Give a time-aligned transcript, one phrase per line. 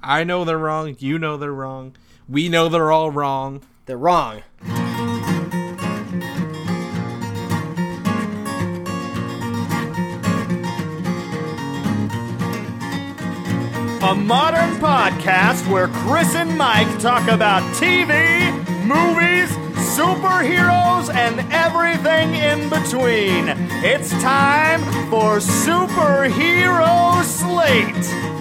[0.00, 0.96] I know they're wrong.
[0.98, 1.96] You know they're wrong.
[2.28, 3.62] We know they're all wrong.
[3.86, 4.42] They're wrong.
[14.02, 18.52] A modern podcast where Chris and Mike talk about TV,
[18.84, 19.50] movies,
[19.96, 23.48] superheroes, and everything in between.
[23.82, 28.33] It's time for Superhero Slate.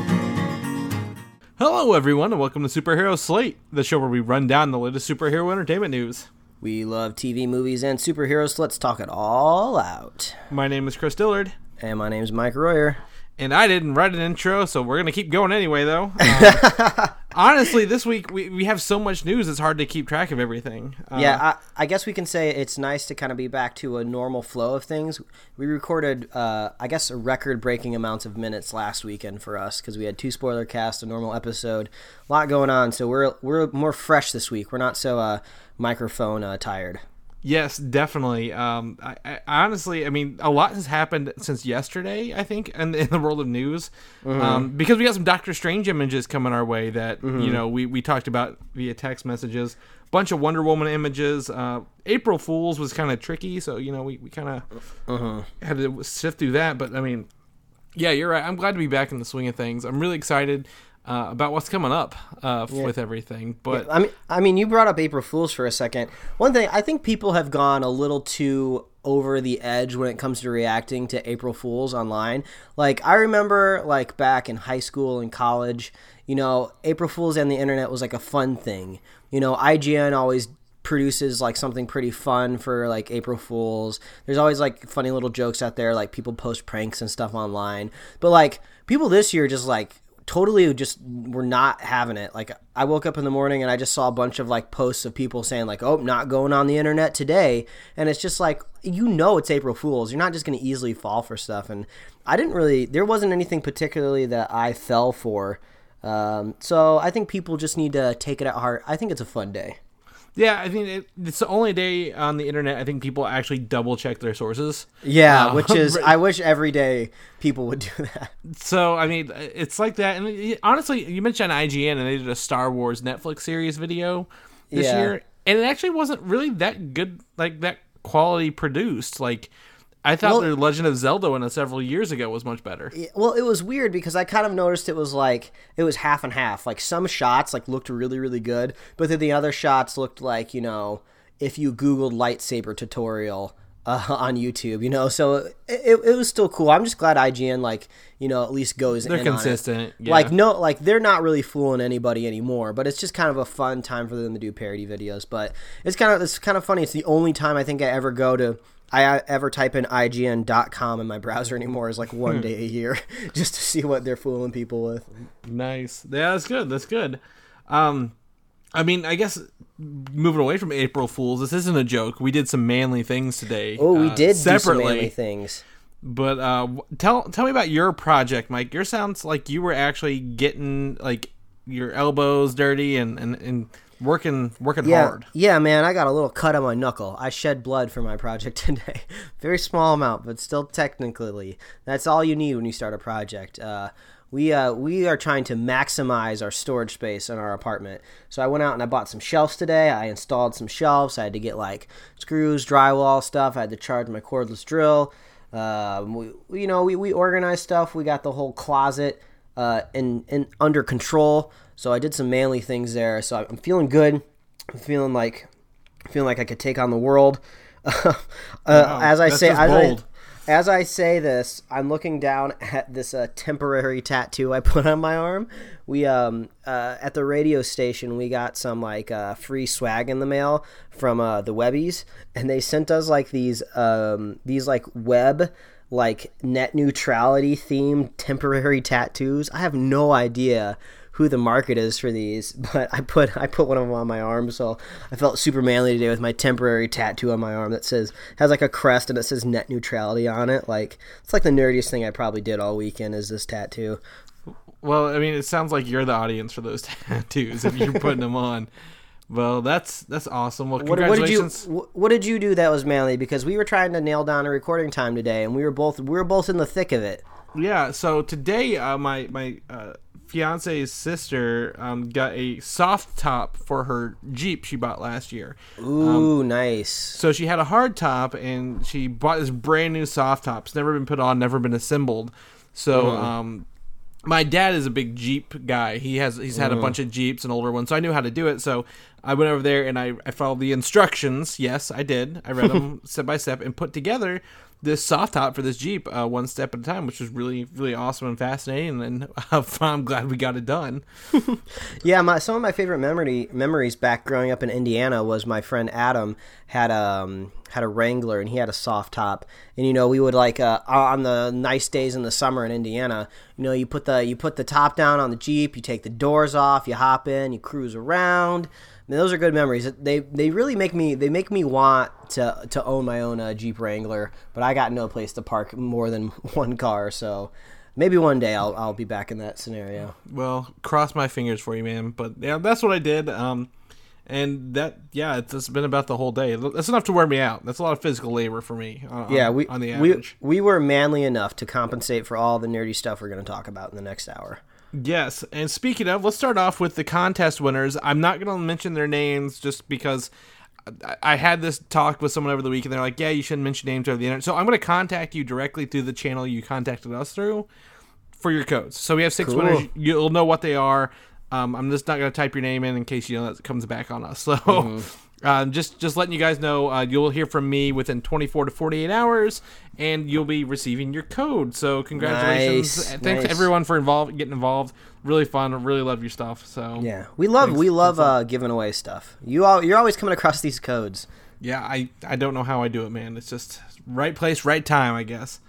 [1.66, 5.09] Hello, everyone, and welcome to Superhero Slate, the show where we run down the latest
[5.09, 6.27] superhero entertainment news.
[6.59, 10.36] We love TV, movies, and superheroes, so let's talk it all out.
[10.52, 12.98] My name is Chris Dillard, And my name is Mike Royer.
[13.39, 15.86] and I didn't write an intro, so we're gonna keep going anyway.
[15.86, 20.08] Though, Um, honestly, this week we, we have so much news; it's hard to keep
[20.08, 20.96] track of everything.
[21.12, 23.76] Uh, Yeah, I, I guess we can say it's nice to kind of be back
[23.78, 25.22] to a normal flow of things.
[25.58, 29.98] We recorded, uh, I guess, a record-breaking amounts of minutes last weekend for us because
[29.98, 31.90] we had two spoiler casts, a normal episode,
[32.30, 32.92] a lot going on.
[32.92, 34.72] So we're we're more fresh this week.
[34.72, 35.40] We're not so uh,
[35.78, 37.00] microphone uh, tired.
[37.45, 38.53] Yes, definitely.
[38.53, 42.33] Um, I, I honestly, I mean, a lot has happened since yesterday.
[42.33, 43.91] I think, in, in the world of news,
[44.25, 47.85] um, because we got some Doctor Strange images coming our way that you know we,
[47.85, 49.75] we talked about via text messages.
[50.09, 51.50] Bunch of Wonder Woman images.
[51.50, 54.63] Uh, April Fools was kind of tricky, so you know we, we kind
[55.07, 56.78] of had to sift through that.
[56.78, 57.28] But I mean,
[57.94, 58.44] yeah, you're right.
[58.44, 59.83] I'm glad to be back in the swing of things.
[59.83, 60.67] I'm really excited
[61.06, 63.58] uh, about what's coming up uh, with everything.
[63.62, 66.09] But I mean, I mean, you brought up April Fools for a second.
[66.38, 70.18] One thing, I think people have gone a little too over the edge when it
[70.18, 72.44] comes to reacting to April Fools online.
[72.78, 75.92] Like, I remember, like back in high school and college,
[76.26, 79.00] you know, April Fools and the internet was like a fun thing.
[79.30, 80.48] You know, IGN always
[80.84, 84.00] produces like something pretty fun for like April Fools.
[84.26, 87.92] There's always like funny little jokes out there, like people post pranks and stuff online.
[88.20, 92.33] But like people this year just like totally just were not having it.
[92.33, 94.71] Like I woke up in the morning and I just saw a bunch of like
[94.71, 97.66] posts of people saying like, "Oh, not going on the internet today."
[97.97, 100.12] And it's just like you know it's April Fools.
[100.12, 101.85] You're not just going to easily fall for stuff and
[102.25, 105.59] I didn't really there wasn't anything particularly that I fell for.
[106.01, 108.83] Um, so I think people just need to take it at heart.
[108.88, 109.78] I think it's a fun day.
[110.35, 113.59] Yeah, I think it, it's the only day on the internet I think people actually
[113.59, 114.88] double check their sources.
[115.03, 118.31] Yeah, Uh, which is I wish every day people would do that.
[118.57, 120.17] So I mean, it's like that.
[120.17, 124.27] And it- honestly, you mentioned IGN, and they did a Star Wars Netflix series video
[124.71, 124.99] this Yeah.
[125.01, 129.19] year, and it actually wasn't really that good, like that quality produced.
[129.19, 129.50] Like
[130.06, 132.91] I thought Well- their Legend of Zelda one several years ago was much better.
[133.16, 136.24] Well, it was weird because I kind of noticed it was like it was half
[136.24, 136.66] and half.
[136.68, 140.53] Like some shots like looked really really good, but then the other shots looked like
[140.53, 141.02] you know
[141.40, 143.56] if you googled lightsaber tutorial
[143.86, 145.09] uh, on YouTube, you know.
[145.09, 146.69] So it, it, it was still cool.
[146.69, 147.88] I'm just glad IGN like
[148.19, 149.06] you know at least goes.
[149.06, 149.30] They're in on it.
[149.31, 149.94] consistent.
[150.00, 150.12] Yeah.
[150.12, 152.74] Like no, like they're not really fooling anybody anymore.
[152.74, 155.25] But it's just kind of a fun time for them to do parody videos.
[155.30, 155.53] But
[155.84, 156.84] it's kind of it's kind of funny.
[156.84, 158.58] It's the only time I think I ever go to.
[158.94, 162.18] I ever type in IGN.com in my browser anymore is like Hmm.
[162.20, 162.98] one day a year
[163.34, 165.06] just to see what they're fooling people with.
[165.48, 166.06] Nice.
[166.09, 166.70] Yeah, that's good.
[166.70, 167.20] That's good.
[167.68, 168.14] Um,
[168.74, 169.40] I mean, I guess
[169.78, 172.20] moving away from April Fools, this isn't a joke.
[172.20, 173.78] We did some manly things today.
[173.80, 174.86] Oh, we uh, did separately.
[174.86, 175.64] manly things.
[176.02, 176.68] But uh,
[176.98, 178.74] tell tell me about your project, Mike.
[178.74, 181.31] Your sounds like you were actually getting like
[181.66, 183.70] your elbows dirty and and, and
[184.03, 185.25] working working Yeah, hard.
[185.34, 185.84] yeah, man.
[185.86, 187.16] I got a little cut on my knuckle.
[187.19, 189.02] I shed blood for my project today.
[189.40, 193.59] Very small amount, but still technically, that's all you need when you start a project.
[193.59, 193.90] Uh,
[194.31, 198.02] we uh, we are trying to maximize our storage space in our apartment.
[198.30, 199.90] So I went out and I bought some shelves today.
[199.92, 201.18] I installed some shelves.
[201.18, 201.88] I had to get like
[202.18, 203.56] screws, drywall stuff.
[203.58, 205.13] I had to charge my cordless drill.
[205.52, 207.94] Um, we, we- you know, we, we organized stuff.
[207.94, 209.22] We got the whole closet
[209.56, 211.52] uh, in, in under control.
[211.75, 213.22] So I did some manly things there.
[213.22, 214.22] So I'm feeling good.
[214.72, 215.47] I'm feeling like
[216.09, 217.39] feeling like I could take on the world.
[217.85, 218.13] uh,
[218.66, 219.97] as I say, as I,
[220.47, 225.00] as I say this, I'm looking down at this uh, temporary tattoo I put on
[225.00, 225.47] my arm.
[225.85, 230.19] We um uh, at the radio station we got some like uh, free swag in
[230.19, 232.06] the mail from uh, the Webbies,
[232.36, 235.51] and they sent us like these um these like web
[235.89, 239.50] like net neutrality themed temporary tattoos.
[239.51, 240.77] I have no idea
[241.13, 244.07] who the market is for these, but I put I put one of them on
[244.07, 244.77] my arm, so
[245.12, 248.50] I felt super manly today with my temporary tattoo on my arm that says has
[248.50, 250.68] like a crest and it says net neutrality on it.
[250.68, 254.00] Like it's like the nerdiest thing I probably did all weekend is this tattoo.
[254.81, 258.19] Well, I mean, it sounds like you're the audience for those tattoos if you're putting
[258.19, 258.68] them on.
[259.30, 260.69] Well, that's that's awesome.
[260.69, 261.48] Well, What, what did you
[261.94, 263.18] What did you do that was manly?
[263.18, 266.00] Because we were trying to nail down a recording time today, and we were both
[266.00, 267.24] we were both in the thick of it.
[267.56, 267.92] Yeah.
[267.92, 269.94] So today, uh, my my uh,
[270.33, 275.56] fiance's sister um, got a soft top for her Jeep she bought last year.
[275.80, 276.89] Ooh, nice.
[276.89, 280.65] So she had a hard top, and she bought this brand new soft top.
[280.65, 282.31] It's never been put on, never been assembled.
[282.74, 283.68] So, um,
[284.25, 286.00] my dad is a big Jeep guy.
[286.00, 288.21] He has he's had a bunch of Jeeps and older ones, so I knew how
[288.21, 288.59] to do it.
[288.59, 288.86] So
[289.24, 291.59] I went over there and I, I followed the instructions.
[291.59, 292.41] Yes, I did.
[292.44, 294.41] I read them step by step and put together
[294.83, 297.65] this soft top for this Jeep uh, one step at a time, which was really
[297.75, 299.01] really awesome and fascinating.
[299.01, 299.27] And
[299.81, 301.03] I'm glad we got it done.
[302.03, 305.62] Yeah, my, some of my favorite memory memories back growing up in Indiana was my
[305.62, 306.35] friend Adam
[306.68, 309.45] had a um, had a Wrangler and he had a soft top,
[309.77, 312.71] and you know we would like uh, on the nice days in the summer in
[312.71, 315.81] Indiana, you know you put the you put the top down on the Jeep, you
[315.81, 318.68] take the doors off, you hop in, you cruise around.
[319.09, 319.91] Those are good memories.
[319.94, 323.53] They they really make me they make me want to to own my own uh,
[323.53, 327.51] Jeep Wrangler, but I got no place to park more than one car, so.
[327.95, 330.15] Maybe one day I'll I'll be back in that scenario.
[330.31, 332.09] Well, cross my fingers for you, man.
[332.09, 333.29] But yeah, that's what I did.
[333.29, 333.69] Um,
[334.25, 336.55] and that yeah, it's, it's been about the whole day.
[336.55, 337.63] That's enough to wear me out.
[337.65, 339.03] That's a lot of physical labor for me.
[339.09, 340.38] On, Yeah, we on the we average.
[340.39, 343.67] we were manly enough to compensate for all the nerdy stuff we're going to talk
[343.67, 344.61] about in the next hour.
[344.94, 347.98] Yes, and speaking of, let's start off with the contest winners.
[348.04, 350.30] I'm not going to mention their names just because
[351.22, 353.63] I- had this talk with someone over the week, and they're like, "Yeah, you shouldn't
[353.63, 356.45] mention names over the internet." So I'm going to contact you directly through the channel
[356.45, 357.68] you contacted us through
[358.31, 358.98] for your codes.
[359.00, 359.63] So we have six Cool.
[359.63, 359.88] winners.
[359.95, 361.10] You'll know what they are.
[361.51, 363.63] Um, I'm just not going to type your name in in case you know that
[363.63, 364.39] comes back on us.
[364.42, 364.56] So.
[364.57, 365.19] Mm-hmm.
[365.44, 368.72] Um, just just letting you guys know, uh, you'll hear from me within 24 to
[368.72, 369.62] 48 hours,
[369.98, 371.75] and you'll be receiving your code.
[371.75, 372.98] So congratulations!
[372.98, 373.51] Nice, Thanks nice.
[373.51, 374.94] everyone for involved getting involved.
[375.24, 375.84] Really fun.
[375.84, 376.66] Really love your stuff.
[376.66, 377.80] So Yeah, we love Thanks.
[377.80, 379.38] we love uh, giving away stuff.
[379.45, 381.28] You all you're always coming across these codes.
[381.60, 383.36] yeah, I I don't know how I do it, man.
[383.38, 385.60] It's just right place, right time, I guess.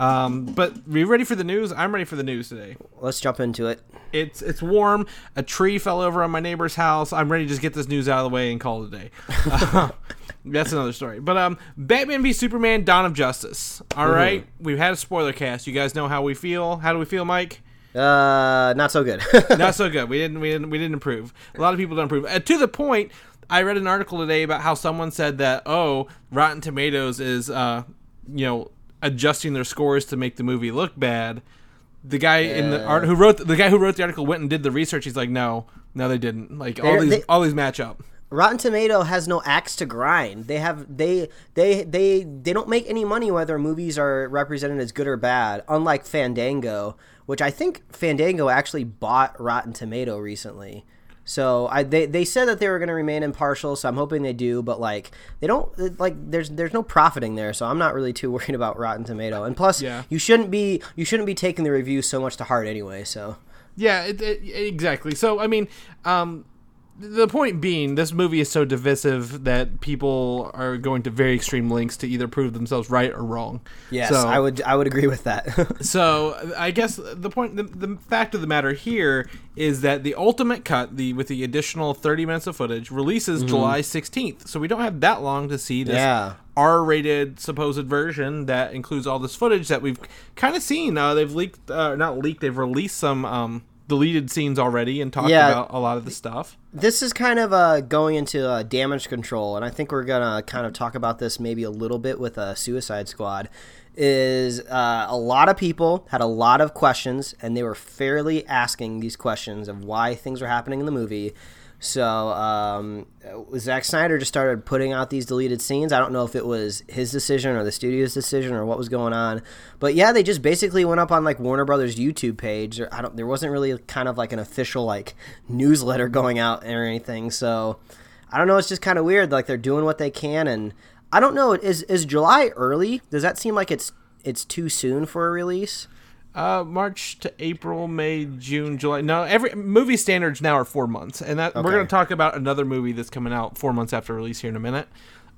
[0.00, 1.72] Um, but are you ready for the news?
[1.72, 2.76] I'm ready for the news today.
[3.00, 3.82] Let's jump into it.
[4.12, 5.06] It's it's warm.
[5.36, 7.12] A tree fell over on my neighbor's house.
[7.12, 8.98] I'm ready to just get this news out of the way and call it a
[8.98, 9.10] day.
[9.28, 9.90] Uh,
[10.46, 11.20] that's another story.
[11.20, 13.82] But um, Batman v Superman: Dawn of Justice.
[13.94, 15.66] All right, we've had a spoiler cast.
[15.66, 16.78] You guys know how we feel.
[16.78, 17.60] How do we feel, Mike?
[17.94, 19.20] Uh, not so good.
[19.58, 20.08] Not so good.
[20.08, 20.40] We didn't.
[20.40, 20.70] We didn't.
[20.70, 21.34] We didn't improve.
[21.56, 22.24] A lot of people don't improve.
[22.24, 23.10] Uh, to the point,
[23.50, 27.82] I read an article today about how someone said that oh, Rotten Tomatoes is uh,
[28.32, 28.70] you know,
[29.02, 31.42] adjusting their scores to make the movie look bad.
[32.02, 34.48] The guy in the art who wrote the guy who wrote the article went and
[34.48, 35.04] did the research.
[35.04, 36.58] He's like, no, no, they didn't.
[36.58, 38.02] Like all They're- these they- all these match up.
[38.32, 40.46] Rotten Tomato has no axe to grind.
[40.46, 44.92] They have they they they they don't make any money whether movies are represented as
[44.92, 45.64] good or bad.
[45.68, 46.96] Unlike Fandango,
[47.26, 50.86] which I think Fandango actually bought Rotten Tomato recently.
[51.30, 54.22] So I they, they said that they were going to remain impartial, so I'm hoping
[54.22, 54.62] they do.
[54.64, 58.32] But like they don't like there's there's no profiting there, so I'm not really too
[58.36, 59.44] worried about Rotten Tomato.
[59.44, 60.02] And plus, Yeah.
[60.08, 63.04] you shouldn't be you shouldn't be taking the reviews so much to heart anyway.
[63.04, 63.36] So
[63.76, 65.14] Yeah, it, it, exactly.
[65.14, 65.68] So I mean,
[66.04, 66.46] um,
[67.00, 71.70] the point being, this movie is so divisive that people are going to very extreme
[71.70, 73.60] lengths to either prove themselves right or wrong.
[73.90, 75.48] yes, so, I would I would agree with that.
[75.84, 80.14] So I guess the point, the, the fact of the matter here is that the
[80.14, 84.46] ultimate cut, the with the additional thirty minutes of footage, releases July sixteenth.
[84.46, 86.34] So we don't have that long to see this Yeah.
[86.56, 89.98] R-rated supposed version that includes all this footage that we've
[90.36, 90.98] kind of seen.
[90.98, 95.28] Uh, they've leaked, uh, not leaked, they've released some um, deleted scenes already and talked
[95.28, 95.50] Yeah.
[95.50, 96.56] about a lot of the stuff.
[96.72, 100.42] this is kind of uh, going into uh, damage control, and I think we're gonna
[100.42, 103.50] kind of talk about this maybe a little bit with a Suicide Squad.
[103.96, 108.46] Is uh, a lot of people had a lot of questions, and they were fairly
[108.46, 111.34] asking these questions of why things were happening in the movie.
[111.82, 113.06] So um,
[113.56, 115.94] Zack Snyder just started putting out these deleted scenes.
[115.94, 118.90] I don't know if it was his decision or the studio's decision or what was
[118.90, 119.40] going on,
[119.78, 122.82] but yeah, they just basically went up on like Warner Brothers YouTube page.
[122.92, 123.16] I don't.
[123.16, 125.14] There wasn't really kind of like an official like
[125.48, 127.30] newsletter going out or anything.
[127.30, 127.78] So
[128.30, 128.58] I don't know.
[128.58, 129.32] It's just kind of weird.
[129.32, 130.74] Like they're doing what they can, and
[131.10, 131.54] I don't know.
[131.54, 133.00] Is is July early?
[133.08, 133.90] Does that seem like it's
[134.22, 135.88] it's too soon for a release?
[136.32, 139.00] Uh, March to April, May, June, July.
[139.00, 142.36] No, every movie standards now are four months, and that we're going to talk about
[142.36, 144.86] another movie that's coming out four months after release here in a minute.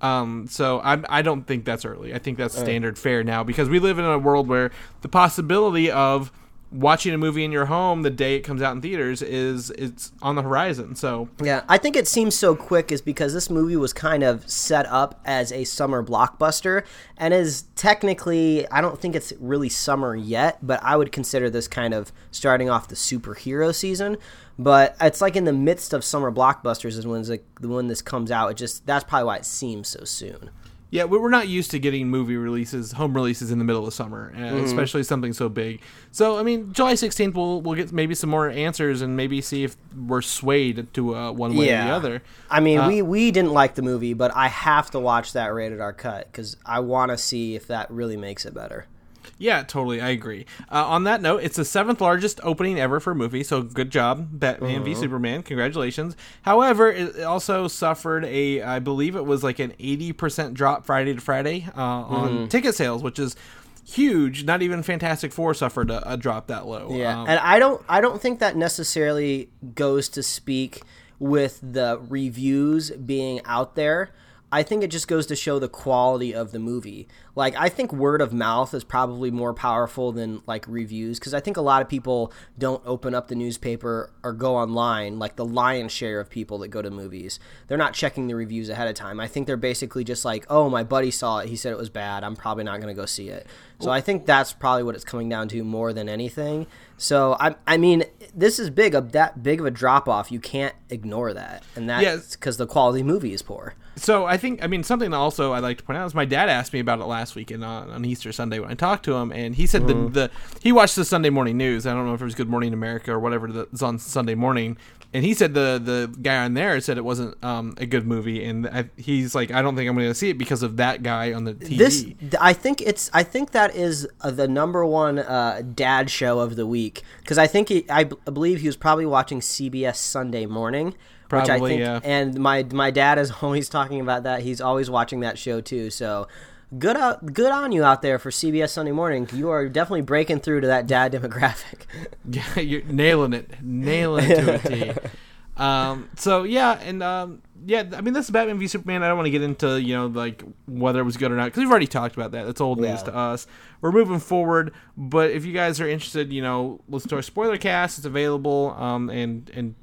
[0.02, 2.12] Um, so I I don't think that's early.
[2.12, 4.70] I think that's standard fare now because we live in a world where
[5.00, 6.30] the possibility of
[6.72, 10.12] watching a movie in your home the day it comes out in theaters is it's
[10.22, 10.94] on the horizon.
[10.94, 14.48] So Yeah, I think it seems so quick is because this movie was kind of
[14.48, 16.84] set up as a summer blockbuster
[17.16, 21.68] and is technically I don't think it's really summer yet, but I would consider this
[21.68, 24.16] kind of starting off the superhero season.
[24.58, 28.30] But it's like in the midst of summer blockbusters is when like when this comes
[28.30, 28.50] out.
[28.50, 30.50] It just that's probably why it seems so soon.
[30.92, 33.94] Yeah, we- we're not used to getting movie releases, home releases in the middle of
[33.94, 34.64] summer, Mm-hmm.
[34.66, 35.80] especially something so big.
[36.10, 39.64] So, I mean, July 16th, we'll, we'll get maybe some more answers and maybe see
[39.64, 42.22] if we're swayed to uh, one way or the other.
[42.50, 45.46] I mean, Uh, we we didn't like the movie, but I have to watch that
[45.54, 48.84] rated R cut because I want to see if that really makes it better.
[49.38, 50.00] Yeah, totally.
[50.00, 50.46] I agree.
[50.70, 53.90] Uh, on that note, it's the seventh largest opening ever for a movie, so good
[53.90, 55.42] job, Batman v Superman.
[55.42, 56.16] Congratulations.
[56.42, 61.20] However, it also suffered a, I believe it was like an 80% drop Friday to
[61.20, 63.36] Friday uh, on ticket sales, which is
[63.84, 64.44] huge.
[64.44, 66.88] Not even Fantastic Four suffered a, a drop that low.
[66.92, 70.82] Yeah, Um, and I don't I don't think that necessarily goes to speak
[71.18, 74.10] with the reviews being out there.
[74.52, 77.08] I think it just goes to show the quality of the movie.
[77.34, 81.40] Like I think word of mouth is probably more powerful than like reviews because I
[81.40, 85.18] think a lot of people don't open up the newspaper or go online.
[85.18, 88.68] Like the lion's share of people that go to movies, they're not checking the reviews
[88.68, 89.20] ahead of time.
[89.20, 91.48] I think they're basically just like, "Oh, my buddy saw it.
[91.48, 92.22] He said it was bad.
[92.22, 93.46] I'm probably not going to go see it."
[93.80, 96.66] So I think that's probably what it's coming down to more than anything.
[97.02, 100.30] So I, I mean, this is big, a, that big of a drop off.
[100.30, 103.74] You can't ignore that, and that's because the quality movie is poor.
[103.96, 106.48] So I think I mean something also I'd like to point out is my dad
[106.48, 109.32] asked me about it last weekend on, on Easter Sunday when I talked to him,
[109.32, 110.12] and he said the, mm-hmm.
[110.12, 110.30] the
[110.62, 111.88] he watched the Sunday morning news.
[111.88, 114.78] I don't know if it was Good Morning America or whatever that's on Sunday morning,
[115.14, 118.44] and he said the the guy on there said it wasn't um, a good movie,
[118.44, 121.02] and I, he's like I don't think I'm going to see it because of that
[121.02, 121.76] guy on the TV.
[121.76, 122.06] This,
[122.40, 126.56] I think it's, I think that is uh, the number one uh, dad show of
[126.56, 130.46] the week because I think he, I b- believe he was probably watching CBS Sunday
[130.46, 130.94] Morning.
[131.28, 132.00] which I think, yeah.
[132.02, 134.42] And my my dad is always talking about that.
[134.42, 135.90] He's always watching that show too.
[135.90, 136.26] So
[136.78, 139.28] good out, good on you out there for CBS Sunday Morning.
[139.32, 141.86] You are definitely breaking through to that dad demographic.
[142.30, 145.00] Yeah, you're nailing it, nailing it to a T.
[145.54, 149.02] Um, so yeah, and um, yeah, I mean, this is Batman v Superman.
[149.02, 151.44] I don't want to get into you know like whether it was good or not
[151.44, 152.46] because we've already talked about that.
[152.46, 153.10] That's old news Yeah.
[153.10, 153.46] to us.
[153.82, 157.58] We're moving forward, but if you guys are interested, you know, listen to our spoiler
[157.58, 157.98] cast.
[157.98, 159.74] It's available, um, and and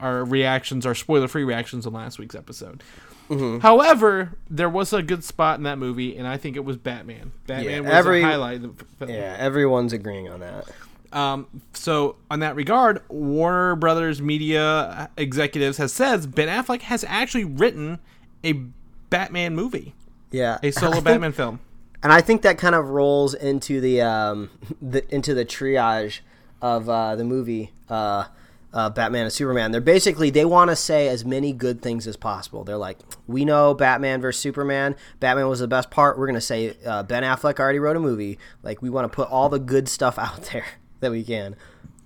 [0.00, 2.82] our reactions, our spoiler free reactions on last week's episode.
[3.32, 3.58] Mm-hmm.
[3.60, 7.32] However, there was a good spot in that movie, and I think it was Batman.
[7.46, 8.64] Batman was every- a highlight.
[8.64, 9.10] of the film.
[9.10, 10.68] yeah, everyone's agreeing on that.
[11.12, 17.44] Um, so on that regard, Warner Brothers media executives has said Ben Affleck has actually
[17.44, 17.98] written
[18.42, 18.54] a
[19.10, 19.94] Batman movie,
[20.30, 21.60] Yeah, a solo think- Batman film.
[22.02, 24.50] and I think that kind of rolls into the um,
[24.82, 26.20] the into the triage
[26.62, 28.24] of uh, the movie uh,
[28.72, 29.72] uh, Batman and Superman.
[29.72, 32.64] They're basically they want to say as many good things as possible.
[32.64, 34.96] They're like, we know Batman versus Superman.
[35.20, 36.18] Batman was the best part.
[36.18, 38.38] We're gonna say uh, Ben Affleck already wrote a movie.
[38.62, 40.64] Like we want to put all the good stuff out there
[41.00, 41.56] that we can.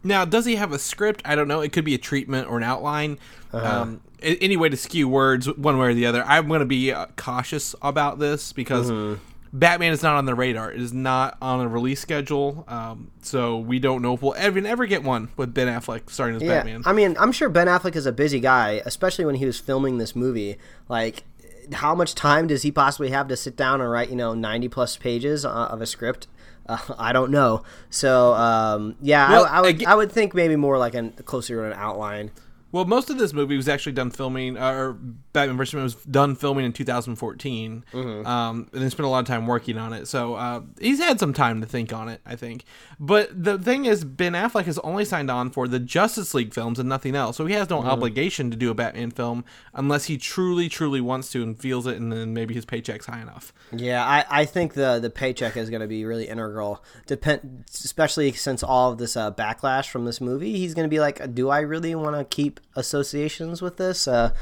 [0.02, 1.22] Now, does he have a script?
[1.24, 1.60] I don't know.
[1.62, 3.18] It could be a treatment or an outline.
[3.52, 3.82] Uh-huh.
[3.82, 6.22] Um, any way to skew words one way or the other.
[6.24, 9.20] I'm going to be uh, cautious about this because Mm-hmm.
[9.58, 10.70] Batman is not on the radar.
[10.70, 12.64] It is not on a release schedule.
[12.68, 16.36] Um, so we don't know if we'll ever ever get one with Ben Affleck starting
[16.36, 16.82] as Yeah, Batman.
[16.84, 19.98] I mean, I'm sure Ben Affleck is a busy guy, especially when he was filming
[19.98, 20.58] this movie.
[20.88, 21.24] Like,
[21.72, 24.68] how much time does he possibly have to sit down and write, you know, 90
[24.68, 26.26] plus pages uh, of a script?
[26.68, 27.62] Uh, I don't know.
[27.88, 31.56] So, um, yeah, Well, I, I would, I would think maybe more like an closer
[31.56, 32.30] to an outline.
[32.72, 34.98] Well, most of this movie was actually done filming, uh, or
[35.36, 38.26] Batman vs Superman was done filming in 2014, Mm-hmm.
[38.26, 40.08] um, and they spent a lot of time working on it.
[40.08, 42.64] So uh, he's had some time to think on it, I think.
[42.98, 46.78] But the thing is, Ben Affleck has only signed on for the Justice League films
[46.78, 47.88] and nothing else, so he has no Mm-hmm.
[47.90, 51.98] obligation to do a Batman film unless he truly, truly wants to and feels it,
[51.98, 53.52] and then maybe his paycheck's high enough.
[53.70, 56.82] Yeah, I, I think the the paycheck is going to be really integral.
[57.06, 61.00] Depend, especially since all of this uh, backlash from this movie, he's going to be
[61.00, 64.32] like, "Do I really want to keep associations with this?" Uh,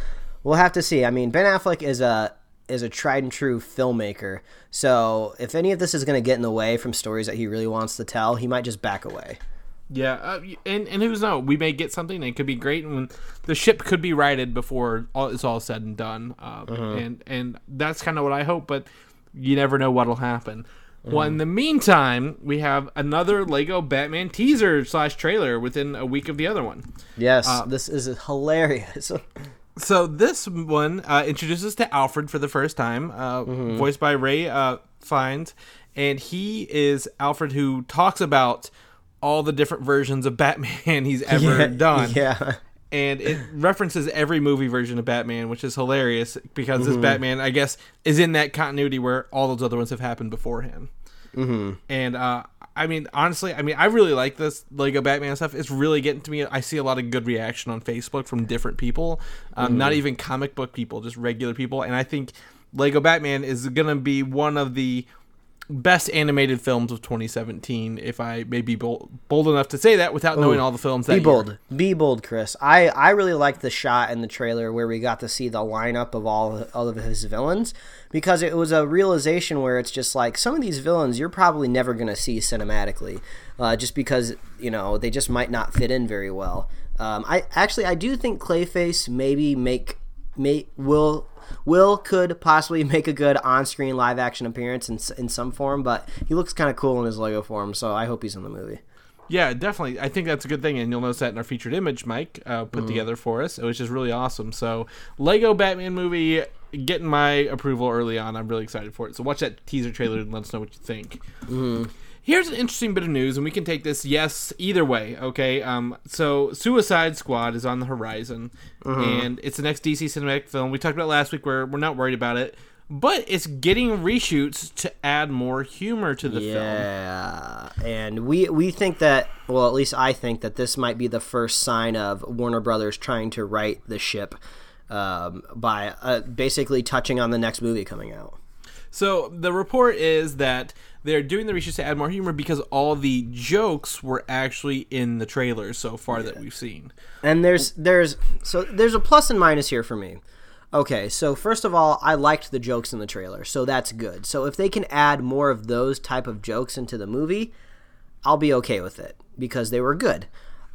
[0.44, 1.04] we'll have to see.
[1.04, 2.32] I mean, Ben Affleck is a
[2.68, 6.36] is a tried and true filmmaker, so if any of this is going to get
[6.36, 9.04] in the way from stories that he really wants to tell, he might just back
[9.04, 9.38] away.
[9.90, 11.38] Yeah, uh, and and who's know?
[11.38, 12.16] We may get something.
[12.16, 15.60] and It could be great, and the ship could be righted before all, it's all
[15.60, 16.34] said and done.
[16.38, 18.66] Uh, And and that's kind of what I hope.
[18.66, 18.86] But
[19.34, 20.64] you never know what'll happen.
[21.06, 26.30] Well, in the meantime, we have another Lego Batman teaser slash trailer within a week
[26.30, 26.82] of the other one.
[27.18, 29.12] Yes, this is hilarious.
[29.76, 34.48] So this one uh, introduces to Alfred for the first time, uh, voiced by Ray
[34.48, 35.54] uh, Fiennes,
[35.96, 38.70] and he is Alfred who talks about
[39.20, 40.70] all the different versions of Batman
[41.04, 42.10] he's ever done.
[42.14, 42.56] yeah.
[42.92, 47.50] and it references every movie version of Batman, which is hilarious because this Batman, I
[47.50, 50.90] guess, is in that continuity where all those other ones have happened before him.
[51.34, 51.72] Mm-hmm.
[51.88, 52.44] And uh,
[52.76, 55.54] I mean, honestly, I mean, I really like this Lego Batman stuff.
[55.54, 56.44] It's really getting to me.
[56.44, 59.20] I see a lot of good reaction on Facebook from different people,
[59.56, 61.82] um, not even comic book people, just regular people.
[61.82, 62.32] And I think
[62.72, 65.06] Lego Batman is going to be one of the
[65.70, 70.12] best animated films of 2017 if i may be bold, bold enough to say that
[70.12, 71.24] without knowing all the films that Be year.
[71.24, 71.58] bold.
[71.74, 72.54] Be bold, Chris.
[72.60, 75.60] I, I really liked the shot in the trailer where we got to see the
[75.60, 77.72] lineup of all, all of his villains
[78.10, 81.68] because it was a realization where it's just like some of these villains you're probably
[81.68, 83.20] never going to see cinematically
[83.58, 86.68] uh, just because, you know, they just might not fit in very well.
[86.98, 89.98] Um, I Actually, I do think Clayface maybe make
[90.36, 91.26] may will
[91.64, 96.08] will could possibly make a good on-screen live action appearance in, in some form but
[96.26, 98.48] he looks kind of cool in his lego form so i hope he's in the
[98.48, 98.80] movie
[99.26, 99.98] Yeah, definitely.
[99.98, 102.40] I think that's a good thing, and you'll notice that in our featured image, Mike
[102.44, 104.52] uh, put together for us, which is really awesome.
[104.52, 106.42] So, Lego Batman movie
[106.84, 108.36] getting my approval early on.
[108.36, 109.16] I'm really excited for it.
[109.16, 111.22] So, watch that teaser trailer and let us know what you think.
[112.24, 115.14] Here's an interesting bit of news, and we can take this yes either way.
[115.18, 118.50] Okay, um, so Suicide Squad is on the horizon,
[119.04, 120.70] and it's the next DC cinematic film.
[120.70, 122.56] We talked about it last week where we're not worried about it,
[122.88, 126.64] but it's getting reshoots to add more humor to the film.
[126.64, 131.08] Yeah, and we we think that well, at least I think that this might be
[131.08, 134.34] the first sign of Warner Brothers trying to right the ship
[134.88, 138.38] um, by uh, basically touching on the next movie coming out.
[138.94, 140.72] So the report is that
[141.02, 145.18] they're doing the reshoots to add more humor because all the jokes were actually in
[145.18, 146.92] the trailers so far that we've seen.
[147.20, 150.18] And there's there's so there's a plus and minus here for me.
[150.72, 154.26] Okay, so first of all, I liked the jokes in the trailer, so that's good.
[154.26, 157.52] So if they can add more of those type of jokes into the movie,
[158.24, 160.26] I'll be okay with it because they were good.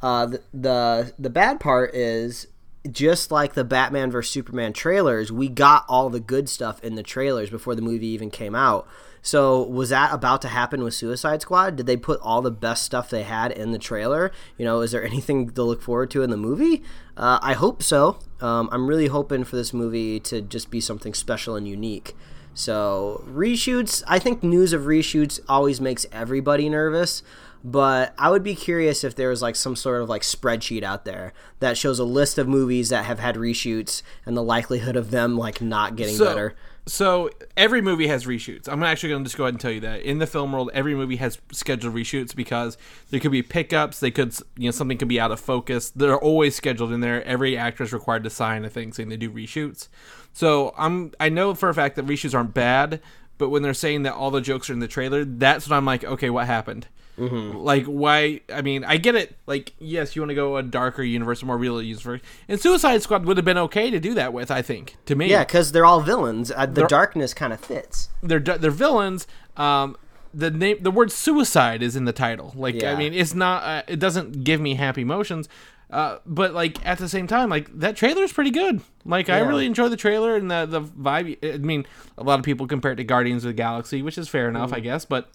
[0.02, 2.48] Uh, the, the the bad part is
[2.90, 7.02] just like the Batman vs Superman trailers, we got all the good stuff in the
[7.02, 8.86] trailers before the movie even came out.
[9.22, 11.76] So was that about to happen with Suicide Squad?
[11.76, 14.32] Did they put all the best stuff they had in the trailer?
[14.56, 16.82] You know, is there anything to look forward to in the movie?
[17.16, 18.18] Uh, I hope so.
[18.40, 22.16] Um, I'm really hoping for this movie to just be something special and unique.
[22.54, 27.22] So reshoots, I think news of reshoots always makes everybody nervous.
[27.62, 31.04] But I would be curious if there was like some sort of like spreadsheet out
[31.04, 35.10] there that shows a list of movies that have had reshoots and the likelihood of
[35.10, 36.54] them like not getting So, better.
[36.86, 38.66] so every movie has reshoots.
[38.66, 40.70] I'm actually going to just go ahead and tell you that in the film world,
[40.72, 42.78] every movie has scheduled reshoots because
[43.10, 44.00] there could be pickups.
[44.00, 45.90] They could, you know, something could be out of focus.
[45.90, 47.22] They're always scheduled in there.
[47.24, 49.88] Every actor is required to sign a thing saying they do reshoots.
[50.32, 53.02] So I'm, I know for a fact that reshoots aren't bad,
[53.36, 55.84] but when they're saying that all the jokes are in the trailer, that's when I'm
[55.84, 56.86] like, okay, what happened?
[57.18, 58.40] Like why?
[58.52, 59.36] I mean, I get it.
[59.46, 63.02] Like, yes, you want to go a darker universe, a more real universe, and Suicide
[63.02, 64.50] Squad would have been okay to do that with.
[64.50, 66.50] I think to me, Yeah, because they're all villains.
[66.50, 68.08] Uh, the They're- darkness kind of fits.
[68.22, 69.26] they're they're villains.
[69.56, 69.96] Um,
[70.32, 72.52] the name, the word suicide is in the title.
[72.56, 73.62] Like, I mean, it's not.
[73.64, 75.48] Uh, it doesn't give me happy emotions.
[75.90, 78.80] Uh, but like at the same time, like that trailer is pretty good.
[79.04, 81.36] Like I really enjoy the trailer and the the vibe.
[81.54, 81.84] I mean,
[82.16, 84.72] a lot of people compare it to Guardians of the Galaxy, which is fair enough,
[84.72, 85.04] I guess.
[85.04, 85.28] But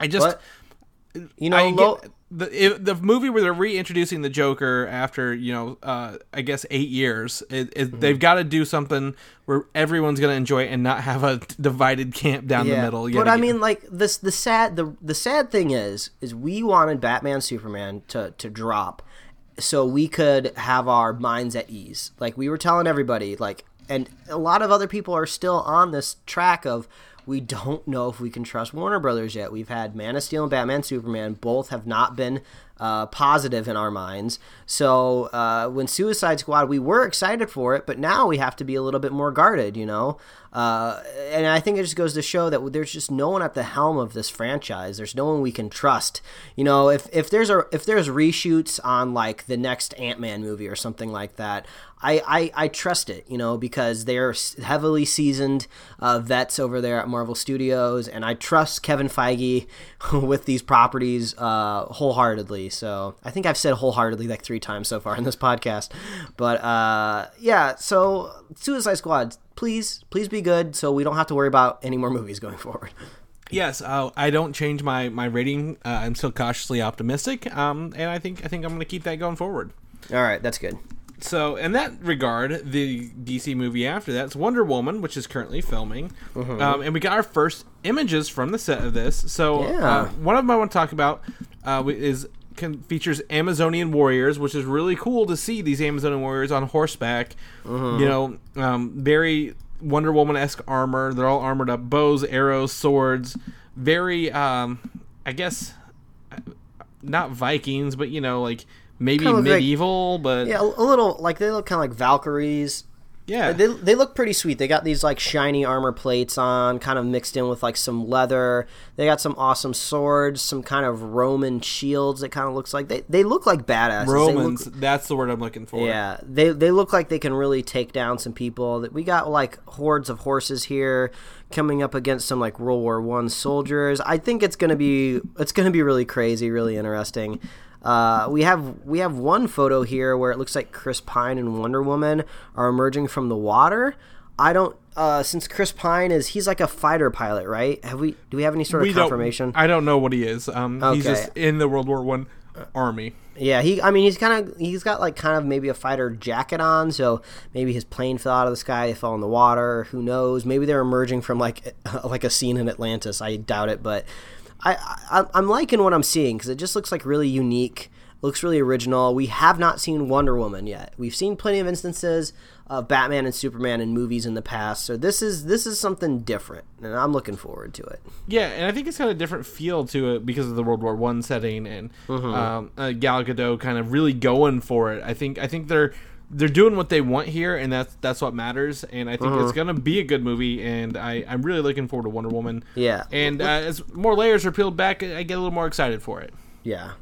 [0.00, 0.40] I just But
[1.38, 5.34] you know, I lo- get the if, the movie where they're reintroducing the Joker after
[5.34, 7.42] you know uh, I guess eight years.
[7.50, 8.00] It, it, Mm-hmm.
[8.00, 9.14] They've got to do something
[9.46, 13.10] where everyone's going to enjoy it and not have a divided camp down the middle.
[13.10, 17.00] But I mean, like this, the sad, the the sad thing is, is we wanted
[17.00, 19.02] Batman, Superman to to drop,
[19.58, 22.12] so we could have our minds at ease.
[22.20, 25.92] Like we were telling everybody, like, and a lot of other people are still on
[25.92, 26.86] this track of.
[27.28, 29.52] We don't know if we can trust Warner Brothers yet.
[29.52, 31.34] We've had Man of Steel and Batman Superman.
[31.34, 32.40] Both have not been
[32.80, 34.38] uh, positive in our minds.
[34.64, 38.64] So uh, when Suicide Squad, we were excited for it, but now we have to
[38.64, 40.16] be a little bit more guarded, you know.
[40.58, 43.54] Uh, and I think it just goes to show that there's just no one at
[43.54, 44.96] the helm of this franchise.
[44.96, 46.20] There's no one we can trust.
[46.56, 50.40] You know, if if there's a if there's reshoots on like the next Ant Man
[50.40, 51.64] movie or something like that,
[52.00, 55.66] I, I, I trust it, you know, because they're heavily seasoned
[55.98, 59.66] uh, vets over there at Marvel Studios, and I trust Kevin Feige
[60.12, 62.70] with these properties uh, wholeheartedly.
[62.70, 65.90] So I think I've said wholeheartedly like three times so far in this podcast.
[66.36, 71.34] But uh, yeah, so Suicide Squad, please, please be good so we don't have to
[71.34, 72.90] worry about any more movies going forward.
[73.50, 75.78] yes, uh, I don't change my my rating.
[75.84, 79.02] Uh, I'm still cautiously optimistic, um, and I think I think I'm going to keep
[79.02, 79.72] that going forward.
[80.12, 80.78] All right, that's good.
[81.20, 86.12] So, in that regard, the DC movie after that's Wonder Woman, which is currently filming,
[86.36, 89.24] um, and we got our first images from the set of this.
[89.32, 89.90] So, Yeah.
[90.02, 91.22] uh, one of them I want to talk about
[91.64, 96.52] uh, is can, features Amazonian warriors, which is really cool to see these Amazonian warriors
[96.52, 97.34] on horseback.
[97.64, 101.14] You know, um, very Wonder Woman esque armor.
[101.14, 103.36] They're all armored up, bows, arrows, swords.
[103.76, 104.78] Very, um,
[105.24, 105.72] I guess,
[107.02, 108.66] not Vikings, but you know, like
[108.98, 111.96] maybe look like- medieval, but Yeah, a, a little like they look kind of like
[111.96, 112.84] Valkyries.
[113.28, 113.52] Yeah.
[113.52, 114.58] They, they look pretty sweet.
[114.58, 118.08] They got these like shiny armor plates on, kind of mixed in with like some
[118.08, 118.66] leather.
[118.96, 122.88] They got some awesome swords, some kind of Roman shields that kind of looks like
[122.88, 124.06] they, they look like badasses.
[124.06, 124.64] They look- Romans.
[124.64, 125.86] that's the word I'm looking for.
[125.86, 128.80] yeah, they they look like they can really take down some people.
[128.80, 131.10] That we got like hordes of horses here
[131.50, 134.00] coming up against some like World War One soldiers.
[134.00, 137.40] I think it's gonna be it's gonna be really crazy, really interesting.
[137.82, 141.58] Uh, we have we have one photo here where it looks like Chris Pine and
[141.60, 142.24] Wonder Woman
[142.56, 143.94] are emerging from the water.
[144.38, 147.84] I don't uh, since Chris Pine is he's like a fighter pilot, right?
[147.84, 149.52] Have we do we have any sort We of don't- confirmation?
[149.54, 150.48] I don't know what he is.
[150.48, 152.26] Um, he's just in the World War One
[152.74, 153.14] army.
[153.40, 153.80] Yeah, he.
[153.80, 154.56] I mean, he's kind of.
[154.56, 157.22] He's got like kind of maybe a fighter jacket on, so
[157.54, 159.84] maybe his plane fell out of the sky, fell in the water.
[159.92, 160.44] Who knows?
[160.44, 163.22] Maybe they're emerging from like like a scene in Atlantis.
[163.22, 164.04] I doubt it, but
[164.64, 164.74] I,
[165.10, 167.90] I I'm liking what I'm seeing because it just looks like really unique.
[168.20, 169.14] Looks really original.
[169.14, 170.92] We have not seen Wonder Woman yet.
[170.98, 172.32] We've seen plenty of instances
[172.66, 176.18] of Batman and Superman in movies in the past, so this is this is something
[176.18, 178.00] different, and I'm looking forward to it.
[178.26, 180.82] Yeah, and I think it's got a different feel to it because of the World
[180.82, 182.34] War One setting and Mm-hmm.
[182.34, 185.02] um, uh, Gal Gadot kind of really going for it.
[185.04, 185.94] I think I think they're
[186.30, 188.84] they're doing what they want here, and that's that's what matters.
[188.84, 189.44] And I think Mm-hmm.
[189.44, 192.64] it's gonna be a good movie, and I I'm really looking forward to Wonder Woman.
[192.74, 193.04] Yeah.
[193.12, 196.20] and uh, as more layers are peeled back, I get a little more excited for
[196.20, 196.32] it.
[196.62, 196.92] Yeah.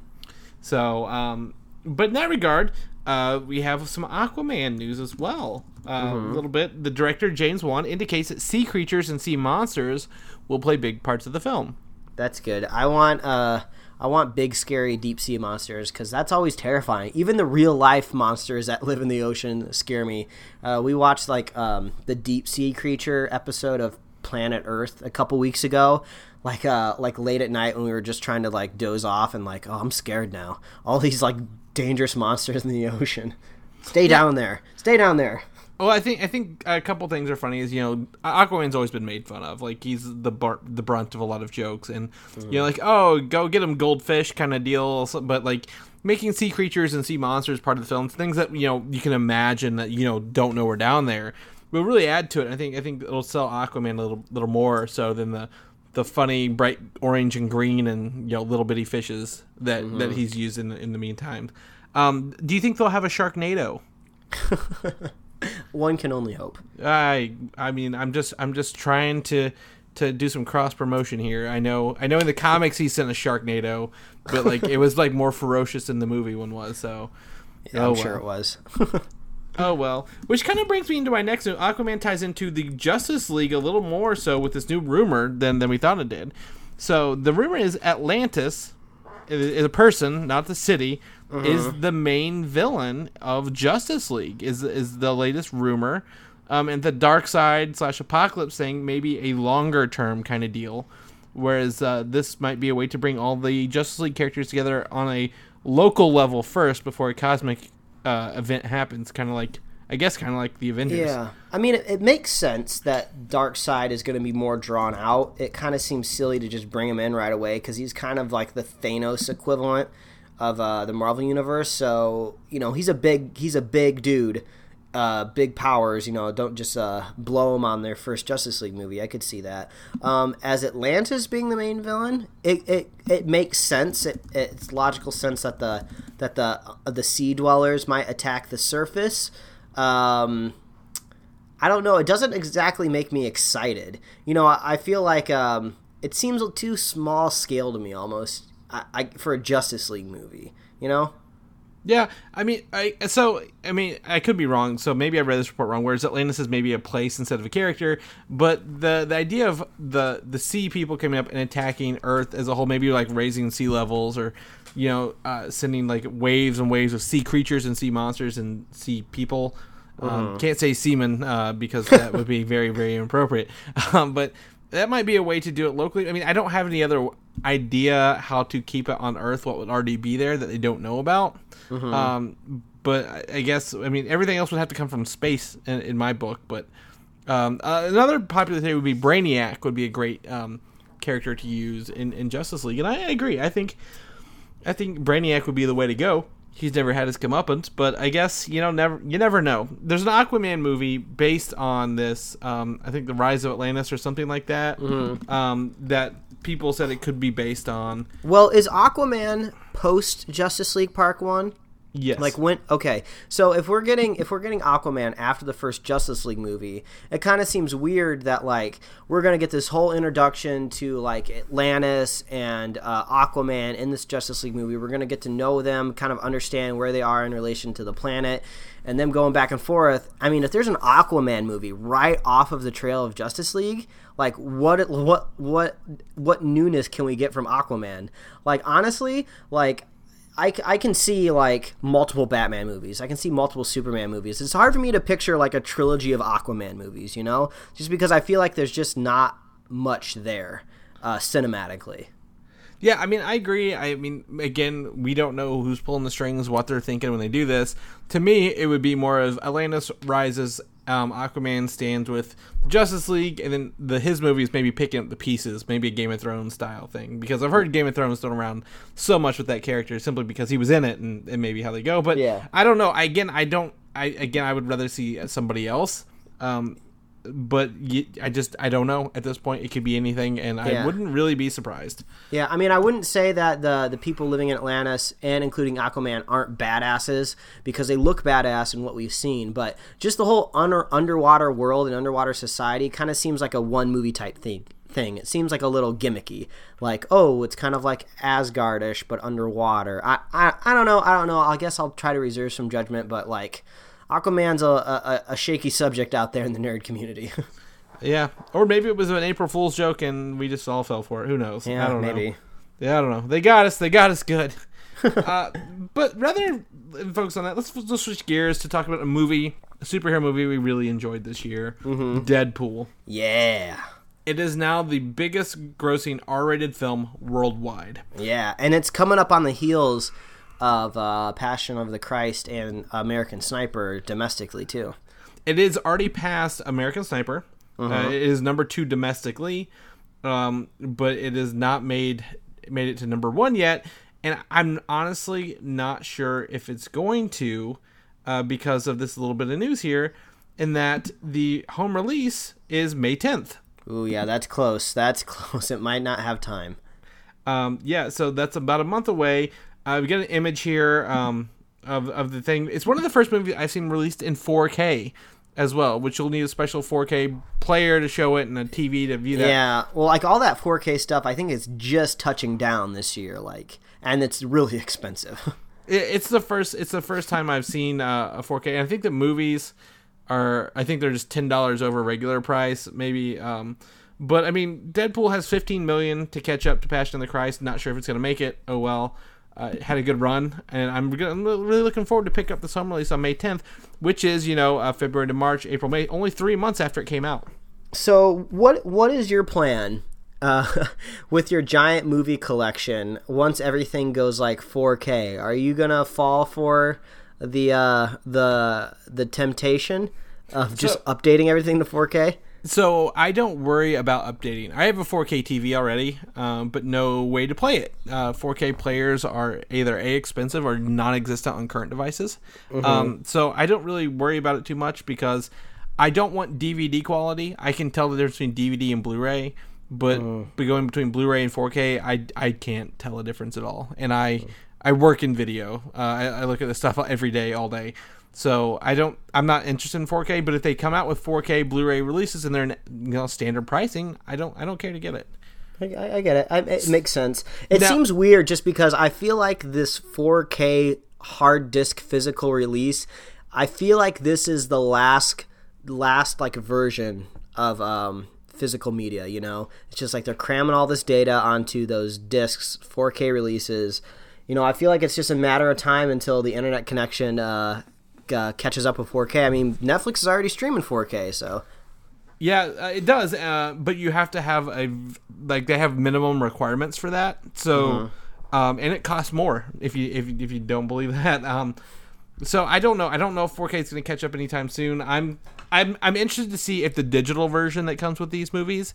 [0.61, 2.73] So, um, but in that regard,
[3.07, 5.65] uh, we have some Aquaman news as well.
[5.87, 6.83] Uh, A little bit.
[6.83, 10.09] The director James Wan indicates that sea creatures and sea monsters
[10.49, 11.77] will play big parts of the film.
[12.17, 12.65] That's good.
[12.65, 13.65] I want uh
[14.01, 17.13] I want big scary deep sea monsters because that's always terrifying.
[17.15, 20.29] Even the real life monsters that live in the ocean scare me.
[20.63, 25.39] Uh, we watched like um, the deep sea creature episode of Planet Earth a couple
[25.39, 26.03] weeks ago.
[26.43, 29.35] Like uh like late at night when we were just trying to like doze off
[29.35, 30.61] and like oh I'm scared now.
[30.85, 31.37] All these like
[31.75, 33.35] dangerous monsters in the ocean.
[33.83, 34.63] Stay down there.
[34.77, 35.43] Stay down there.
[35.79, 37.61] Well, I think I think a couple things are funny.
[37.61, 39.61] Is you know Aquaman's always been made fun of.
[39.61, 42.09] Like he's the bar- the brunt of a lot of jokes, and
[42.39, 45.07] you know like oh go get him goldfish kind of deal.
[45.07, 45.67] But like
[46.03, 49.01] making sea creatures and sea monsters part of the film, things that you know you
[49.01, 51.35] can imagine that you know don't know we're down there,
[51.71, 52.51] will really add to it.
[52.51, 55.49] I think I think it'll sell Aquaman a little little more so than the
[55.93, 60.37] the funny bright orange and green and you know little bitty fishes that that he's
[60.37, 61.51] used in the, in the meantime.
[61.95, 63.81] Um, do you think they'll have a Sharknado?
[65.73, 66.59] One can only hope.
[66.83, 69.51] I I mean I'm just I'm just trying to
[69.97, 71.49] to do some cross promotion here.
[71.49, 73.91] I know I know in the comics he sent a Sharknado,
[74.25, 76.79] but like it was like more ferocious than the movie one was.
[76.79, 77.11] So
[77.73, 78.59] Yeah, Oh, I'm sure it was.
[79.59, 80.07] oh well.
[80.27, 81.59] Which kind of brings me into my next note.
[81.59, 85.59] Aquaman ties into the Justice League a little more so with this new rumor than
[85.59, 86.33] than we thought it did.
[86.77, 88.75] So the rumor is Atlantis
[89.29, 91.01] is a person, not the city,
[91.33, 94.43] is the main villain of Justice League.
[94.43, 96.05] Is is the latest rumor,
[96.49, 100.87] um, and the Darkseid slash Apocalypse thing maybe a longer term kind of deal,
[101.33, 104.87] whereas uh, this might be a way to bring all the Justice League characters together
[104.93, 105.33] on a
[105.65, 107.71] local level first before a cosmic
[108.05, 109.11] uh, event happens.
[109.11, 109.59] Kind of like
[109.91, 110.99] I guess kind of like the Avengers.
[110.99, 114.95] Yeah, I mean, it, it makes sense that Darkseid is going to be more drawn
[114.95, 115.35] out.
[115.39, 118.19] It kind of seems silly to just bring him in right away because he's kind
[118.19, 119.89] of like the Thanos equivalent
[120.39, 121.71] of uh, the Marvel universe.
[121.71, 124.45] So you know, he's a big he's a big dude,
[124.95, 126.07] uh, big powers.
[126.07, 129.01] You know, don't just uh, blow him on their first Justice League movie.
[129.01, 129.71] I could see that.
[130.03, 134.07] Um, as Atlantis being the main villain, it, it, it makes sense.
[134.07, 135.87] It, it's logical sense that the
[136.19, 139.31] that the uh, the sea dwellers might attack the surface.
[139.75, 140.55] Um,
[141.61, 141.97] I don't know.
[141.97, 143.99] It doesn't exactly make me excited.
[144.25, 148.46] You know, I, I feel like um, it seems too small scale to me almost.
[148.71, 150.53] I, I for a Justice League movie.
[150.81, 151.13] You know.
[151.89, 154.77] Yeah, I mean, I so I mean, I could be wrong.
[154.77, 155.85] So maybe I read this report wrong.
[155.85, 159.65] Whereas Atlantis is maybe a place instead of a character, but the the idea of
[159.79, 163.53] the the sea people coming up and attacking Earth as a whole, maybe like raising
[163.53, 164.35] sea levels or
[164.75, 168.67] you know uh, sending like waves and waves of sea creatures and sea monsters and
[168.73, 169.57] sea people.
[170.01, 173.49] Um, Can't say seamen uh, because that would be very very inappropriate.
[173.93, 174.33] Um, but
[174.77, 176.09] that might be a way to do it locally.
[176.09, 177.09] I mean, I don't have any other
[177.45, 179.45] idea how to keep it on Earth.
[179.47, 181.37] What would already be there that they don't know about.
[181.71, 185.57] Um, but I- I guess I mean everything else would have to come from space
[185.67, 186.41] in, in my book.
[186.49, 186.67] But
[187.27, 190.61] um, uh, another popular theory would be Brainiac would be a great um,
[191.01, 193.41] character to use in, in Justice League, and I agree.
[193.41, 193.77] I think
[194.65, 196.27] I think Brainiac would be the way to go.
[196.59, 199.69] He's never had his comeuppance, but I guess you know never you never know.
[199.83, 202.35] There's an Aquaman movie based on this.
[202.41, 204.81] Um, I think the Rise of Atlantis or something like that.
[205.29, 208.07] Um, that people said it could be based on.
[208.25, 211.53] Well, is Aquaman post Justice League Part One?
[211.99, 212.19] Yes.
[212.19, 216.25] Like when okay, so if we're getting if we're getting Aquaman after the first Justice
[216.25, 220.69] League movie, it kind of seems weird that like we're gonna get this whole introduction
[220.71, 224.77] to like Atlantis and uh, Aquaman in this Justice League movie.
[224.77, 227.85] We're gonna get to know them, kind of understand where they are in relation to
[227.85, 228.43] the planet,
[228.85, 230.13] and them going back and forth.
[230.21, 233.89] I mean, if there's an Aquaman movie right off of the trail of Justice League,
[234.19, 235.79] like what what what
[236.15, 238.09] what newness can we get from Aquaman?
[238.45, 239.87] Like honestly, like
[240.39, 243.01] I, I can see like multiple Batman movies.
[243.01, 244.41] I can see multiple Superman movies.
[244.41, 247.91] It's hard for me to picture like a trilogy of Aquaman movies, you know, just
[247.91, 250.63] because I feel like there's just not much there
[251.03, 252.09] uh, cinematically.
[252.79, 253.75] Yeah, I mean, I agree.
[253.75, 257.29] I mean, again, we don't know who's pulling the strings, what they're thinking when they
[257.29, 257.75] do this.
[258.11, 262.37] To me, it would be more of Atlantis rises, um, Aquaman stands with
[262.69, 266.11] Justice League, and then the his movies maybe picking up the pieces, maybe a Game
[266.11, 267.21] of Thrones style thing.
[267.21, 270.51] Because I've heard Game of Thrones thrown around so much with that character simply because
[270.51, 272.03] he was in it, and, and maybe how they go.
[272.03, 272.47] But Yeah.
[272.53, 272.91] I don't know.
[272.91, 273.73] I, again, I don't.
[273.95, 276.05] I again, I would rather see somebody else.
[276.41, 276.77] Um,
[277.33, 277.71] but
[278.23, 279.65] I just I don't know at this point.
[279.65, 282.05] It could be anything, and I wouldn't really be surprised.
[282.31, 285.77] Yeah, I mean, I wouldn't say that the the people living in Atlantis and including
[285.77, 290.51] Aquaman aren't badasses because they look badass in what we've seen, but just the whole
[290.55, 294.65] under, underwater world and underwater society kind of seems like a one movie type thing.
[294.89, 295.19] Thing.
[295.19, 296.49] It seems like a little gimmicky,
[296.81, 300.01] like oh, it's kind of like Asgardish but underwater.
[300.03, 301.01] I, I I don't know.
[301.01, 301.39] I don't know.
[301.39, 303.63] I guess I'll try to reserve some judgment, but like
[304.11, 307.33] Aquaman's a, a, a shaky subject out there in the nerd community.
[308.03, 311.25] Yeah, or maybe it was an April Fool's joke and we just all fell for
[311.25, 311.29] it.
[311.29, 311.67] Who knows?
[311.67, 312.31] yeah, I don't maybe.
[312.31, 312.37] know.
[312.79, 313.21] Yeah, I don't know.
[313.27, 313.79] They got us.
[313.79, 314.53] They got us good.
[315.03, 315.51] uh,
[315.95, 319.57] but rather than focus on that, let's, let's switch gears to talk about a movie,
[319.81, 322.19] a superhero movie we really enjoyed this year, Mm-hmm.
[322.27, 322.89] Deadpool.
[323.07, 323.81] Yeah.
[324.27, 328.03] It is now the biggest grossing R-rated film worldwide.
[328.19, 330.13] Yeah, and it's coming up on the heels
[330.61, 334.95] of uh, Passion of the Christ and American Sniper domestically too.
[335.45, 337.45] It is already past American Sniper.
[337.79, 337.95] Uh-huh.
[337.95, 339.71] Uh, it is number two domestically,
[340.25, 342.25] um, but it has not made
[342.69, 343.87] made it to number one yet.
[344.25, 347.79] And I'm honestly not sure if it's going to,
[348.27, 350.15] uh, because of this little bit of news here,
[350.59, 353.59] in that the home release is May 10th.
[353.89, 354.93] Ooh, yeah, that's close.
[354.93, 355.71] That's close.
[355.71, 356.77] It might not have time.
[357.47, 359.51] Um, yeah, so that's about a month away.
[359.87, 361.49] Uh, we got an image here um,
[361.85, 362.69] of of the thing.
[362.71, 365.13] It's one of the first movies I've seen released in 4K
[365.57, 369.07] as well, which you'll need a special 4K player to show it and a TV
[369.07, 369.47] to view that.
[369.49, 373.39] Yeah, well, like all that 4K stuff, I think it's just touching down this year.
[373.39, 375.55] Like, and it's really expensive.
[375.87, 376.75] It, it's the first.
[376.75, 378.73] It's the first time I've seen uh, a 4K.
[378.73, 379.73] And I think the movies
[380.29, 380.73] are.
[380.75, 383.39] I think they're just ten dollars over regular price, maybe.
[383.39, 383.77] Um,
[384.19, 387.63] but I mean, Deadpool has 15 million to catch up to Passion of the Christ.
[387.63, 388.59] Not sure if it's gonna make it.
[388.67, 389.17] Oh well.
[389.57, 392.61] Uh, had a good run, and I'm, gonna, I'm really looking forward to pick up
[392.61, 393.61] the summer release on May 10th,
[394.01, 397.07] which is you know uh, February to March, April, May, only three months after it
[397.07, 397.49] came out.
[397.95, 400.03] so, what what is your plan
[400.43, 400.85] uh,
[401.31, 405.41] with your giant movie collection once everything goes like 4K?
[405.41, 407.01] Are you gonna fall for
[407.41, 410.11] the uh, the the temptation
[410.53, 412.37] of just So- updating everything to 4K?
[412.67, 414.75] So I don't worry about updating.
[414.75, 417.95] I have a 4K TV already, um, but no way to play it.
[418.11, 422.39] Uh, 4K players are either a expensive or non-existent on current devices.
[422.85, 425.51] Um, so I don't really worry about it too much because
[425.99, 427.55] I don't want DVD quality.
[427.59, 429.55] I can tell the difference between DVD and Blu-ray,
[429.91, 430.19] but
[430.57, 433.95] but going between Blu-ray and 4K, I I can't tell a difference at all.
[433.97, 434.45] And I
[434.83, 435.83] I work in video.
[435.95, 437.95] Uh, I, I look at this stuff every day, all day.
[438.37, 439.19] So I don't.
[439.33, 440.45] I'm not interested in 4K.
[440.45, 443.67] But if they come out with 4K Blu-ray releases and they're in, you know standard
[443.67, 444.55] pricing, I don't.
[444.59, 445.27] I don't care to get it.
[445.81, 446.47] I, I get it.
[446.51, 447.45] I, it makes sense.
[447.71, 453.07] It Now- seems weird just because I feel like this 4K hard disk physical release.
[453.55, 455.47] I feel like this is the last
[455.87, 459.27] last like version of um, physical media.
[459.29, 464.03] You know, it's just like they're cramming all this data onto those discs, 4K releases.
[464.47, 467.39] You know, I feel like it's just a matter of time until the internet connection
[467.39, 467.81] uh,
[468.33, 469.47] uh, catches up with 4K.
[469.47, 471.63] I mean, Netflix is already streaming 4K, so
[472.39, 473.33] Yeah, uh, it does.
[473.35, 474.91] Uh, but you have to have a
[475.45, 477.39] like they have minimum requirements for that.
[477.55, 478.11] So,
[478.53, 481.45] um, and it costs more if you if if you don't believe that.
[481.45, 481.75] Um,
[482.43, 483.09] so I don't know.
[483.09, 485.01] I don't know if 4K is going to catch up anytime soon.
[485.01, 485.39] I'm
[485.73, 488.95] I'm I'm interested to see if the digital version that comes with these movies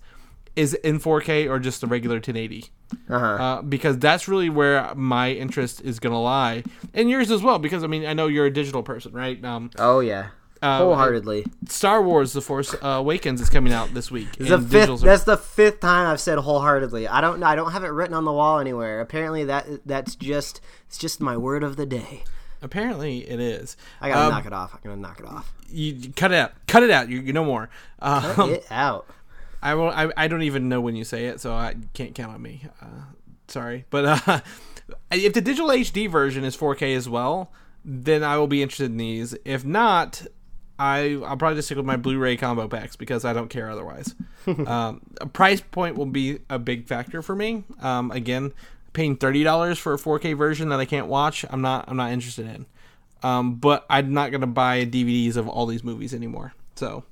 [0.56, 2.66] is in 4K or just the regular 1080.
[3.10, 3.26] uh-huh.
[3.26, 7.58] Uh, because that's really where my interest is going to lie, and yours as well.
[7.60, 9.44] Because I mean, I know you're a digital person, right?
[9.46, 10.30] Um, oh yeah,
[10.62, 11.46] wholeheartedly.
[11.68, 14.32] Star Wars: The Force uh, Awakens is coming out this week.
[14.38, 14.98] the fifth, are...
[14.98, 17.08] That's the fifth time I've said wholeheartedly.
[17.08, 17.42] I don't.
[17.44, 19.00] I don't have it written on the wall anywhere.
[19.02, 22.24] Apparently that that's just it's just my word of the day.
[22.64, 23.76] Apparently, it is.
[24.02, 24.74] I gotta Um, knock it off.
[24.76, 25.52] I'm gonna knock it off.
[25.70, 26.52] You, you cut it out.
[26.68, 27.10] Cut it out.
[27.10, 27.70] You, you no more.
[28.00, 29.08] Cut Um, it out.
[29.62, 29.90] I will.
[29.90, 32.64] I, I don't even know when you say it, so I can't count on me.
[32.82, 33.06] Uh,
[33.48, 34.40] sorry, but uh,
[35.12, 37.52] if the digital HD version is 4K as well,
[37.86, 39.36] then I will be interested in these.
[39.46, 40.26] If not,
[40.80, 44.16] I I'll probably just stick with my Blu-ray combo packs because I don't care otherwise.
[44.48, 47.64] um, a price point will be a big factor for me.
[47.82, 48.54] Um, again,
[48.94, 52.12] paying thirty dollars for a 4K version that I can't watch, I'm not I'm not
[52.12, 52.66] interested in.
[53.24, 56.54] Um, but I'm not gonna buy DVDs of all these movies anymore.
[56.76, 57.04] So.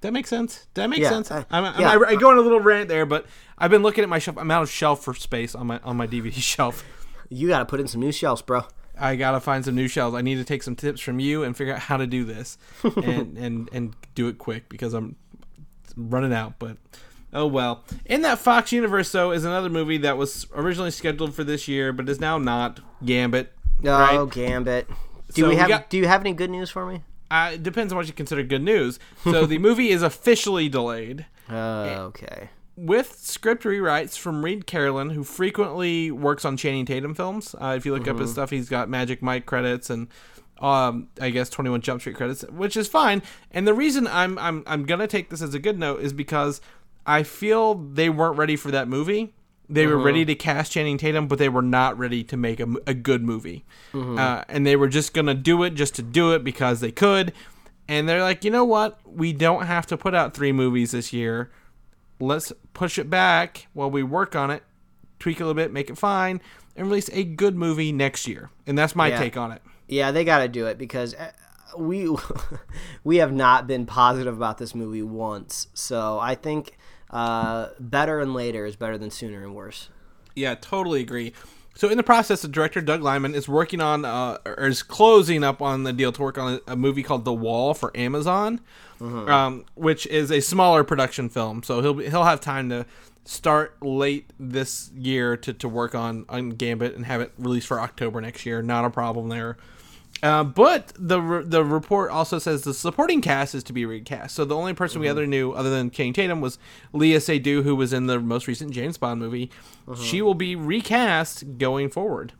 [0.00, 0.66] That makes sense.
[0.74, 1.30] That makes Yeah, sense.
[1.30, 1.90] I- I'm, I'm, yeah.
[1.92, 3.26] I, I go on a little rant there, but
[3.58, 4.36] I've been looking at my shelf.
[4.38, 6.84] I'm out of shelf for space on my on my DVD shelf.
[7.28, 8.62] You gotta put in some new shelves, bro.
[9.00, 10.14] I gotta find some new shelves.
[10.16, 12.58] I need to take some tips from you and figure out how to do this,
[12.82, 15.16] and and and do it quick because I'm
[15.96, 16.58] running out.
[16.58, 16.76] But
[17.32, 17.84] oh well.
[18.06, 21.92] In that Fox universe, though, is another movie that was originally scheduled for this year,
[21.92, 22.80] but is now not.
[23.04, 23.52] Gambit.
[23.84, 24.30] Oh, right?
[24.32, 24.88] Gambit.
[25.34, 25.68] Do So we we have?
[25.68, 27.02] got- do you have any good news for me?
[27.30, 28.98] Uh, it depends on what you consider good news.
[29.24, 31.26] So the movie is officially delayed.
[31.50, 32.50] Uh, okay.
[32.76, 37.54] with script rewrites from Reid Carolin, who frequently works on Channing Tatum films.
[37.60, 40.08] Uh, if you look up his stuff, he's got Magic Mike credits and
[40.60, 43.22] um, I guess Twenty One Jump Street credits, which is fine.
[43.50, 46.60] And the reason I'm I'm I'm gonna take this as a good note is because
[47.06, 49.34] I feel they weren't ready for that movie.
[49.70, 52.68] They were ready to cast Channing Tatum, but they were not ready to make a,
[52.86, 53.64] a good movie.
[53.94, 57.32] Uh, and they were just gonna do it just to do it because they could.
[57.86, 58.98] And they're like, you know what?
[59.06, 61.50] We don't have to put out three movies this year
[62.20, 64.62] let's push it back while we work on it,
[65.18, 66.40] tweak it a little bit, make it fine,
[66.76, 68.50] and release a good movie next year.
[68.66, 69.18] And that's my Yeah.
[69.18, 69.62] take on it.
[69.88, 71.30] Yeah, they got to do it because uh,
[71.76, 72.14] we
[73.04, 75.68] we have not been positive about this movie once.
[75.74, 76.77] So I think
[77.10, 79.88] uh, better and later is better than sooner and worse.
[80.34, 81.32] Yeah, totally agree.
[81.74, 85.44] So in the process, the director Doug Liman is working on, uh, or is closing
[85.44, 88.60] up on the deal to work on a, a movie called The Wall for Amazon,
[89.00, 91.62] um, which is a smaller production film.
[91.62, 92.84] So he'll be, he'll have time to
[93.24, 97.78] start late this year to, to work on on Gambit and have it released for
[97.78, 98.60] October next year.
[98.62, 99.56] Not a problem there.
[100.22, 104.34] Uh, but the re- the report also says the supporting cast is to be recast.
[104.34, 106.58] So the only person we other knew, other than Channing Tatum, was
[106.92, 109.50] Léa Seydoux, who was in the most recent James Bond movie.
[110.02, 112.32] She will be recast going forward.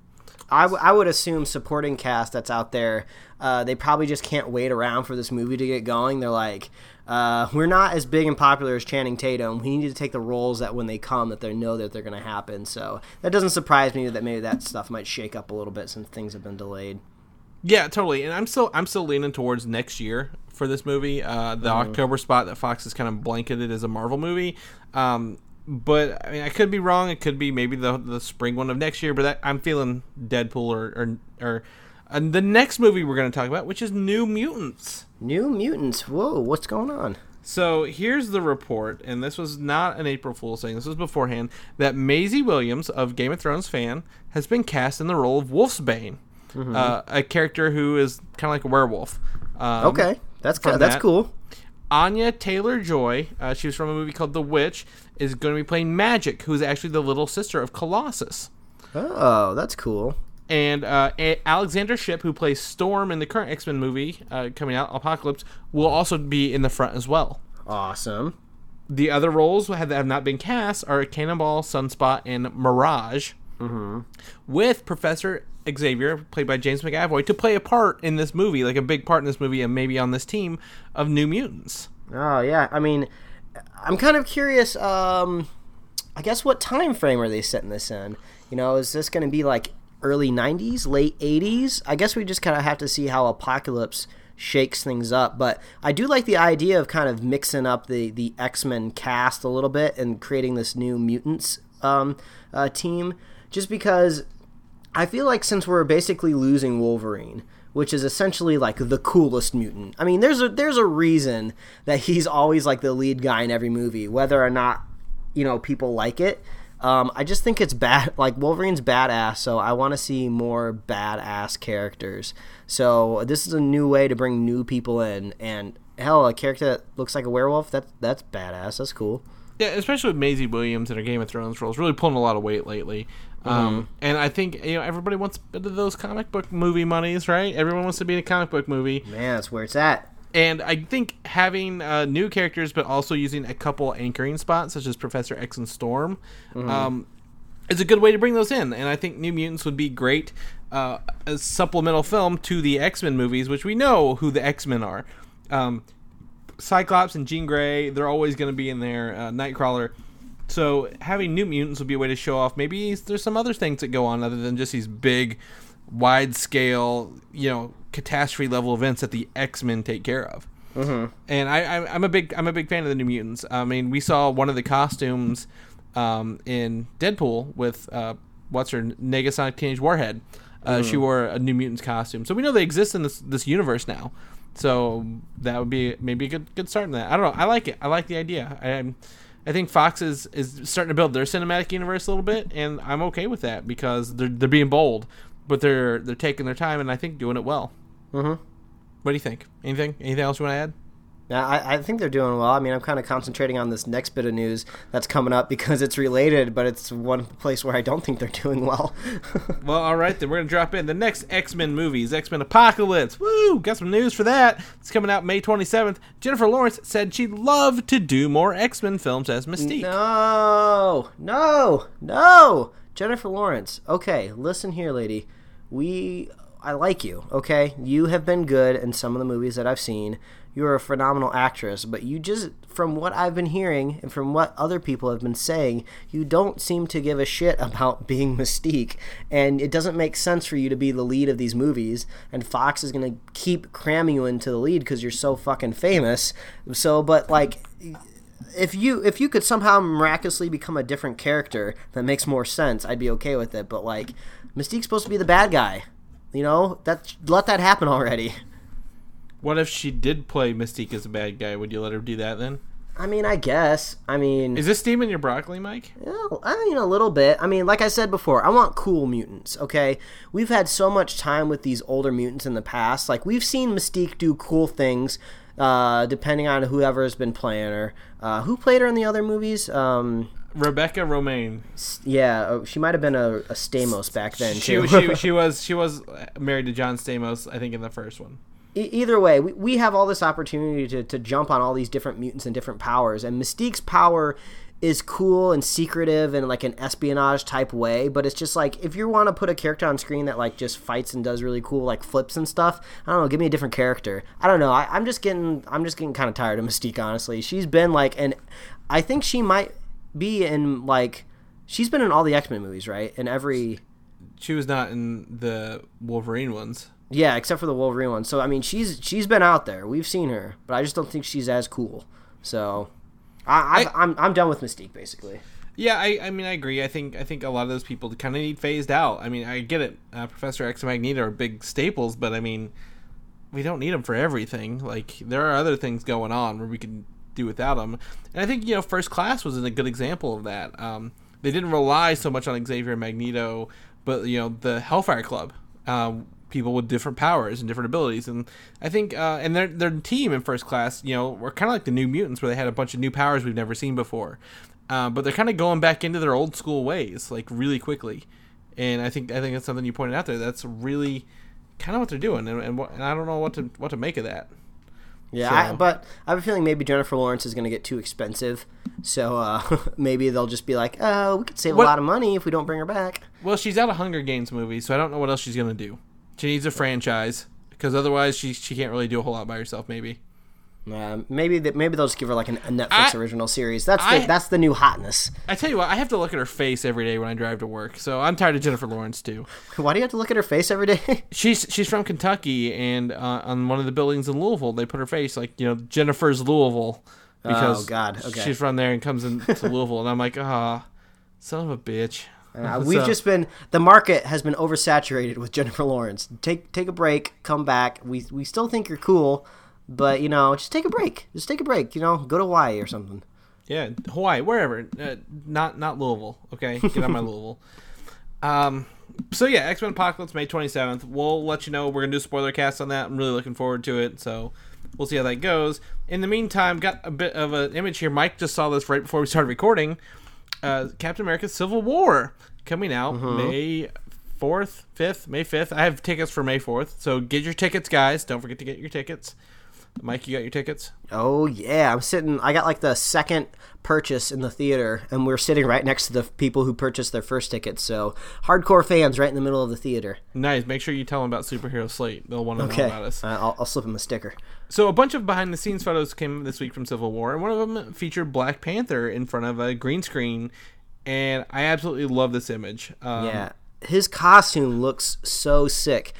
[0.50, 3.06] I, w- I would assume supporting cast that's out there,
[3.38, 6.20] uh, they probably just can't wait around for this movie to get going.
[6.20, 6.70] They're like,
[7.06, 9.58] uh, we're not as big and popular as Channing Tatum.
[9.58, 12.02] We need to take the roles that when they come that they know that they're
[12.02, 12.64] going to happen.
[12.64, 15.90] So that doesn't surprise me that maybe that stuff might shake up a little bit
[15.90, 16.98] since things have been delayed.
[17.62, 18.22] Yeah, totally.
[18.22, 21.22] And I'm still I'm still leaning towards next year for this movie.
[21.22, 24.56] Uh, the October spot that Fox has kind of blanketed as a Marvel movie.
[24.94, 27.10] Um, but I mean, I could be wrong.
[27.10, 29.14] It could be maybe the the spring one of next year.
[29.14, 31.62] But that, I'm feeling Deadpool or or, or
[32.08, 35.04] and the next movie we're going to talk about, which is New Mutants.
[35.20, 36.08] New Mutants.
[36.08, 37.16] Whoa, what's going on?
[37.42, 40.74] So here's the report, and this was not an April Fool's thing.
[40.74, 45.06] This was beforehand that Maisie Williams of Game of Thrones fan has been cast in
[45.06, 46.16] the role of Wolfsbane,
[46.56, 49.18] uh, a character who is kind of like a werewolf.
[49.58, 51.00] Um, Okay, that's that's that.
[51.00, 51.32] cool.
[51.90, 54.84] Anya Taylor Joy, uh, she was from a movie called The Witch,
[55.18, 58.50] is going to be playing Magik, who's actually the little sister of Colossus.
[58.94, 60.14] Oh, that's cool.
[60.50, 64.50] And uh, A- Alexandra Shipp, who plays Storm in the current X Men movie uh,
[64.54, 67.40] coming out, Apocalypse, will also be in the front as well.
[67.66, 68.34] Awesome.
[68.88, 73.32] The other roles that have not been cast are Cannonball, Sunspot, and Mirage,
[74.46, 75.44] with Professor
[75.76, 79.04] Xavier, played by James McAvoy, to play a part in this movie, like a big
[79.04, 80.58] part in this movie, and maybe on this team
[80.94, 81.88] of New Mutants.
[82.12, 83.08] Oh yeah, I mean,
[83.82, 84.76] I'm kind of curious.
[84.76, 85.48] Um,
[86.16, 88.16] I guess what time frame are they setting this in?
[88.50, 91.82] You know, is this going to be like early '90s, late '80s?
[91.86, 95.36] I guess we just kind of have to see how Apocalypse shakes things up.
[95.36, 98.90] But I do like the idea of kind of mixing up the the X Men
[98.90, 102.16] cast a little bit and creating this new mutants um,
[102.52, 103.14] uh, team,
[103.50, 104.24] just because
[104.98, 109.94] I feel like since we're basically losing Wolverine, which is essentially like the coolest mutant.
[109.96, 111.52] I mean, there's a there's a reason
[111.84, 114.82] that he's always like the lead guy in every movie, whether or not
[115.34, 116.42] you know people like it.
[116.80, 118.12] Um, I just think it's bad.
[118.18, 122.34] Like Wolverine's badass, so I want to see more badass characters.
[122.66, 126.64] So this is a new way to bring new people in, and hell, a character
[126.64, 127.70] that looks like a werewolf.
[127.70, 128.78] That's that's badass.
[128.78, 129.22] That's cool.
[129.58, 132.36] Yeah, especially with Maisie Williams in her Game of Thrones roles, really pulling a lot
[132.36, 133.08] of weight lately.
[133.44, 136.84] Um, and I think you know everybody wants a bit of those comic book movie
[136.84, 137.54] monies, right?
[137.54, 139.04] Everyone wants to be in a comic book movie.
[139.06, 140.12] Man, that's where it's at.
[140.34, 144.86] And I think having uh, new characters, but also using a couple anchoring spots, such
[144.86, 146.18] as Professor X and Storm,
[146.54, 147.06] um,
[147.70, 149.88] is a good way to bring those in, and I think New Mutants would be
[149.88, 150.32] great
[150.70, 154.66] uh, as supplemental film to the X Men movies, which we know who the X
[154.66, 155.04] Men are.
[155.50, 155.82] Um,
[156.58, 159.14] Cyclops and Jean Grey, they're always going to be in there.
[159.14, 159.90] Uh, Nightcrawler.
[160.48, 162.56] So having New Mutants would be a way to show off.
[162.56, 165.38] Maybe there's some other things that go on other than just these big,
[165.90, 170.48] wide scale, you know, catastrophe level events that the X Men take care of.
[170.74, 171.12] Mm-hmm.
[171.28, 173.44] And I, I, I'm a big, I'm a big fan of the New Mutants.
[173.50, 175.46] I mean, we saw one of the costumes
[175.94, 178.14] um, in Deadpool with uh,
[178.50, 180.20] what's her Negasonic Teenage Warhead.
[180.64, 183.46] Uh, She wore a New Mutants costume, so we know they exist in this this
[183.46, 184.12] universe now.
[184.54, 185.06] So
[185.38, 187.10] that would be maybe a good good start in that.
[187.10, 187.40] I don't know.
[187.40, 187.78] I like it.
[187.80, 188.58] I like the idea.
[188.60, 188.94] I
[189.48, 192.82] I think Fox is is starting to build their cinematic universe a little bit, and
[192.82, 195.06] I'm okay with that because they're they're being bold,
[195.48, 197.72] but they're they're taking their time and I think doing it well.
[198.12, 198.42] Mm-hmm.
[199.02, 199.46] What do you think?
[199.64, 199.94] Anything?
[200.02, 200.72] Anything else you want to add?
[201.28, 202.48] Yeah, I, I think they're doing well.
[202.48, 205.50] I mean, I'm kind of concentrating on this next bit of news that's coming up
[205.50, 208.94] because it's related, but it's one place where I don't think they're doing well.
[209.64, 212.40] Well, all right, then we're gonna drop in the next X Men movies, X Men
[212.40, 213.20] Apocalypse.
[213.20, 213.60] Woo!
[213.60, 214.62] Got some news for that.
[214.80, 215.98] It's coming out May 27th.
[216.20, 219.82] Jennifer Lawrence said she'd love to do more X Men films as Mystique.
[219.82, 222.72] No, no, no.
[222.94, 223.82] Jennifer Lawrence.
[223.86, 225.26] Okay, listen here, lady.
[225.70, 226.30] We,
[226.62, 227.26] I like you.
[227.30, 230.18] Okay, you have been good in some of the movies that I've seen.
[230.54, 234.54] You're a phenomenal actress, but you just, from what I've been hearing and from what
[234.56, 238.96] other people have been saying, you don't seem to give a shit about being Mystique,
[239.30, 242.06] and it doesn't make sense for you to be the lead of these movies.
[242.32, 246.32] And Fox is gonna keep cramming you into the lead because you're so fucking famous.
[246.72, 247.58] So, but like
[248.56, 252.84] if you if you could somehow miraculously become a different character that makes more sense,
[252.84, 253.68] I'd be okay with it.
[253.68, 254.10] But like,
[254.56, 255.84] Mystique's supposed to be the bad guy.
[256.32, 258.34] You know that let that happen already.
[259.40, 261.54] What if she did play Mystique as a bad guy?
[261.56, 262.58] Would you let her do that then?
[262.96, 263.94] I mean, I guess.
[264.08, 265.92] I mean, Is this steaming your broccoli, Mike?
[266.00, 267.38] Well, I mean, a little bit.
[267.40, 269.98] I mean, like I said before, I want cool mutants, okay?
[270.32, 273.08] We've had so much time with these older mutants in the past.
[273.08, 275.20] Like, we've seen Mystique do cool things,
[275.56, 277.94] uh, depending on whoever has been playing her.
[278.20, 279.68] Uh, who played her in the other movies?
[279.68, 281.60] Um, Rebecca Romijn.
[282.04, 284.88] yeah, uh, she might have been a, a Stamos back then, She, too.
[284.88, 286.02] she, she was she was
[286.36, 288.38] married to John Stamos, I think, in the first one.
[288.78, 292.18] Either way, we, we have all this opportunity to, to jump on all these different
[292.18, 293.24] mutants and different powers.
[293.24, 294.36] And Mystique's power
[294.80, 298.08] is cool and secretive in like an espionage type way.
[298.08, 300.56] But it's just like if you want to put a character on screen that like
[300.56, 303.28] just fights and does really cool like flips and stuff, I don't know.
[303.28, 304.22] Give me a different character.
[304.40, 304.70] I don't know.
[304.70, 306.98] I, I'm just getting I'm just getting kind of tired of Mystique.
[307.02, 308.34] Honestly, she's been like, and
[308.88, 309.72] I think she might
[310.16, 311.24] be in like
[311.66, 313.12] she's been in all the X Men movies, right?
[313.16, 313.80] In every
[314.38, 316.90] She was not in the Wolverine ones.
[317.10, 318.24] Yeah, except for the Wolverine one.
[318.24, 319.86] So I mean, she's she's been out there.
[319.86, 322.04] We've seen her, but I just don't think she's as cool.
[322.42, 322.90] So
[323.46, 325.40] I, I, I'm I'm done with Mystique basically.
[325.76, 326.82] Yeah, I, I mean, I agree.
[326.82, 329.22] I think I think a lot of those people kind of need phased out.
[329.22, 329.96] I mean, I get it.
[330.12, 332.72] Uh, Professor X and Magneto are big staples, but I mean,
[333.52, 334.78] we don't need them for everything.
[334.78, 337.06] Like there are other things going on where we can
[337.36, 337.98] do without them.
[338.34, 340.78] And I think you know, First Class was a good example of that.
[340.78, 343.68] Um, they didn't rely so much on Xavier and Magneto,
[344.04, 345.52] but you know, the Hellfire Club.
[345.86, 348.48] Um, people with different powers and different abilities and
[348.80, 351.74] i think uh, and their, their team in first class you know were kind of
[351.74, 353.94] like the new mutants where they had a bunch of new powers we've never seen
[353.94, 354.38] before.
[354.90, 358.24] Uh, but they're kind of going back into their old school ways like really quickly.
[358.78, 360.38] And i think i think that's something you pointed out there.
[360.38, 361.26] That's really
[361.78, 363.90] kind of what they're doing and, and, what, and i don't know what to what
[363.90, 364.48] to make of that.
[365.30, 367.84] Yeah, So- I, but I have a feeling maybe Jennifer Lawrence is going to get
[367.84, 368.64] too expensive.
[369.02, 372.04] So uh, maybe they'll just be like, "Oh, we could save What- a lot of
[372.06, 374.92] money if we don't bring her back." well she's out of hunger games movie so
[374.92, 375.96] i don't know what else she's gonna do
[376.38, 379.56] she needs a franchise because otherwise she she can't really do a whole lot by
[379.58, 380.18] herself maybe
[380.90, 383.84] Uh, maybe that maybe they'll just give her like an, a Netflix I- original series.
[383.84, 385.30] That's I- the, that's the new hotness.
[385.46, 387.34] I tell you what, I have to look at her face every day when I
[387.34, 389.44] drive to work, so I'm tired of Jennifer Lawrence too.
[389.76, 391.24] Why do you have to look at her face every day?
[391.30, 394.98] She's she's from Kentucky, and uh, on one of the buildings in Louisville, they put
[394.98, 397.02] her face like you know Jennifer's Louisville
[397.42, 398.40] because Oh, God, okay.
[398.40, 400.86] she's from there and comes into Louisville, and I'm like, ah,
[401.38, 402.24] son of a bitch.
[402.54, 406.28] Uh, we've So- just been the market has been oversaturated with Jennifer Lawrence.
[406.42, 408.00] Take take a break, come back.
[408.04, 409.46] We we still think you're cool,
[409.88, 411.28] but you know, just take a break.
[411.34, 411.94] Just take a break.
[411.94, 413.22] You know, go to Hawaii or something.
[413.66, 416.38] yeah Hawaii, wherever, uh, not not Louisville.
[416.52, 417.58] Okay, get on my Louisville.
[418.42, 418.86] Um.
[419.32, 421.02] So yeah, X Men Apocalypse May 27th.
[421.04, 421.88] We'll let you know.
[421.88, 423.06] We're gonna do a spoiler cast on that.
[423.06, 424.20] I'm really looking forward to it.
[424.20, 424.52] So
[424.96, 425.80] we'll see how that goes.
[426.06, 428.10] In the meantime, got a bit of an image here.
[428.10, 429.98] Mike just saw this right before we started recording.
[430.62, 432.34] Uh, Captain America: Civil War
[432.64, 433.88] coming out May
[434.40, 435.72] 4th, 5th, May 5th.
[435.72, 438.24] I have tickets for May 4th, so get your tickets, guys.
[438.24, 439.34] Don't forget to get your tickets.
[440.02, 440.92] Mike, you got your tickets?
[441.10, 442.38] Oh yeah, I'm sitting.
[442.40, 443.48] I got like the second
[443.82, 447.22] purchase in the theater, and we're sitting right next to the people who purchased their
[447.22, 447.82] first tickets.
[447.82, 450.18] So hardcore fans, right in the middle of the theater.
[450.34, 450.66] Nice.
[450.66, 452.28] Make sure you tell them about Superhero Slate.
[452.30, 453.24] They'll want to Okay, know about us.
[453.24, 454.34] Uh, I'll, I'll slip them a sticker.
[454.68, 457.42] So a bunch of behind the scenes photos came this week from Civil War, and
[457.42, 460.50] one of them featured Black Panther in front of a green screen,
[461.06, 462.92] and I absolutely love this image.
[463.00, 466.12] Um, Yeah, his costume looks so sick.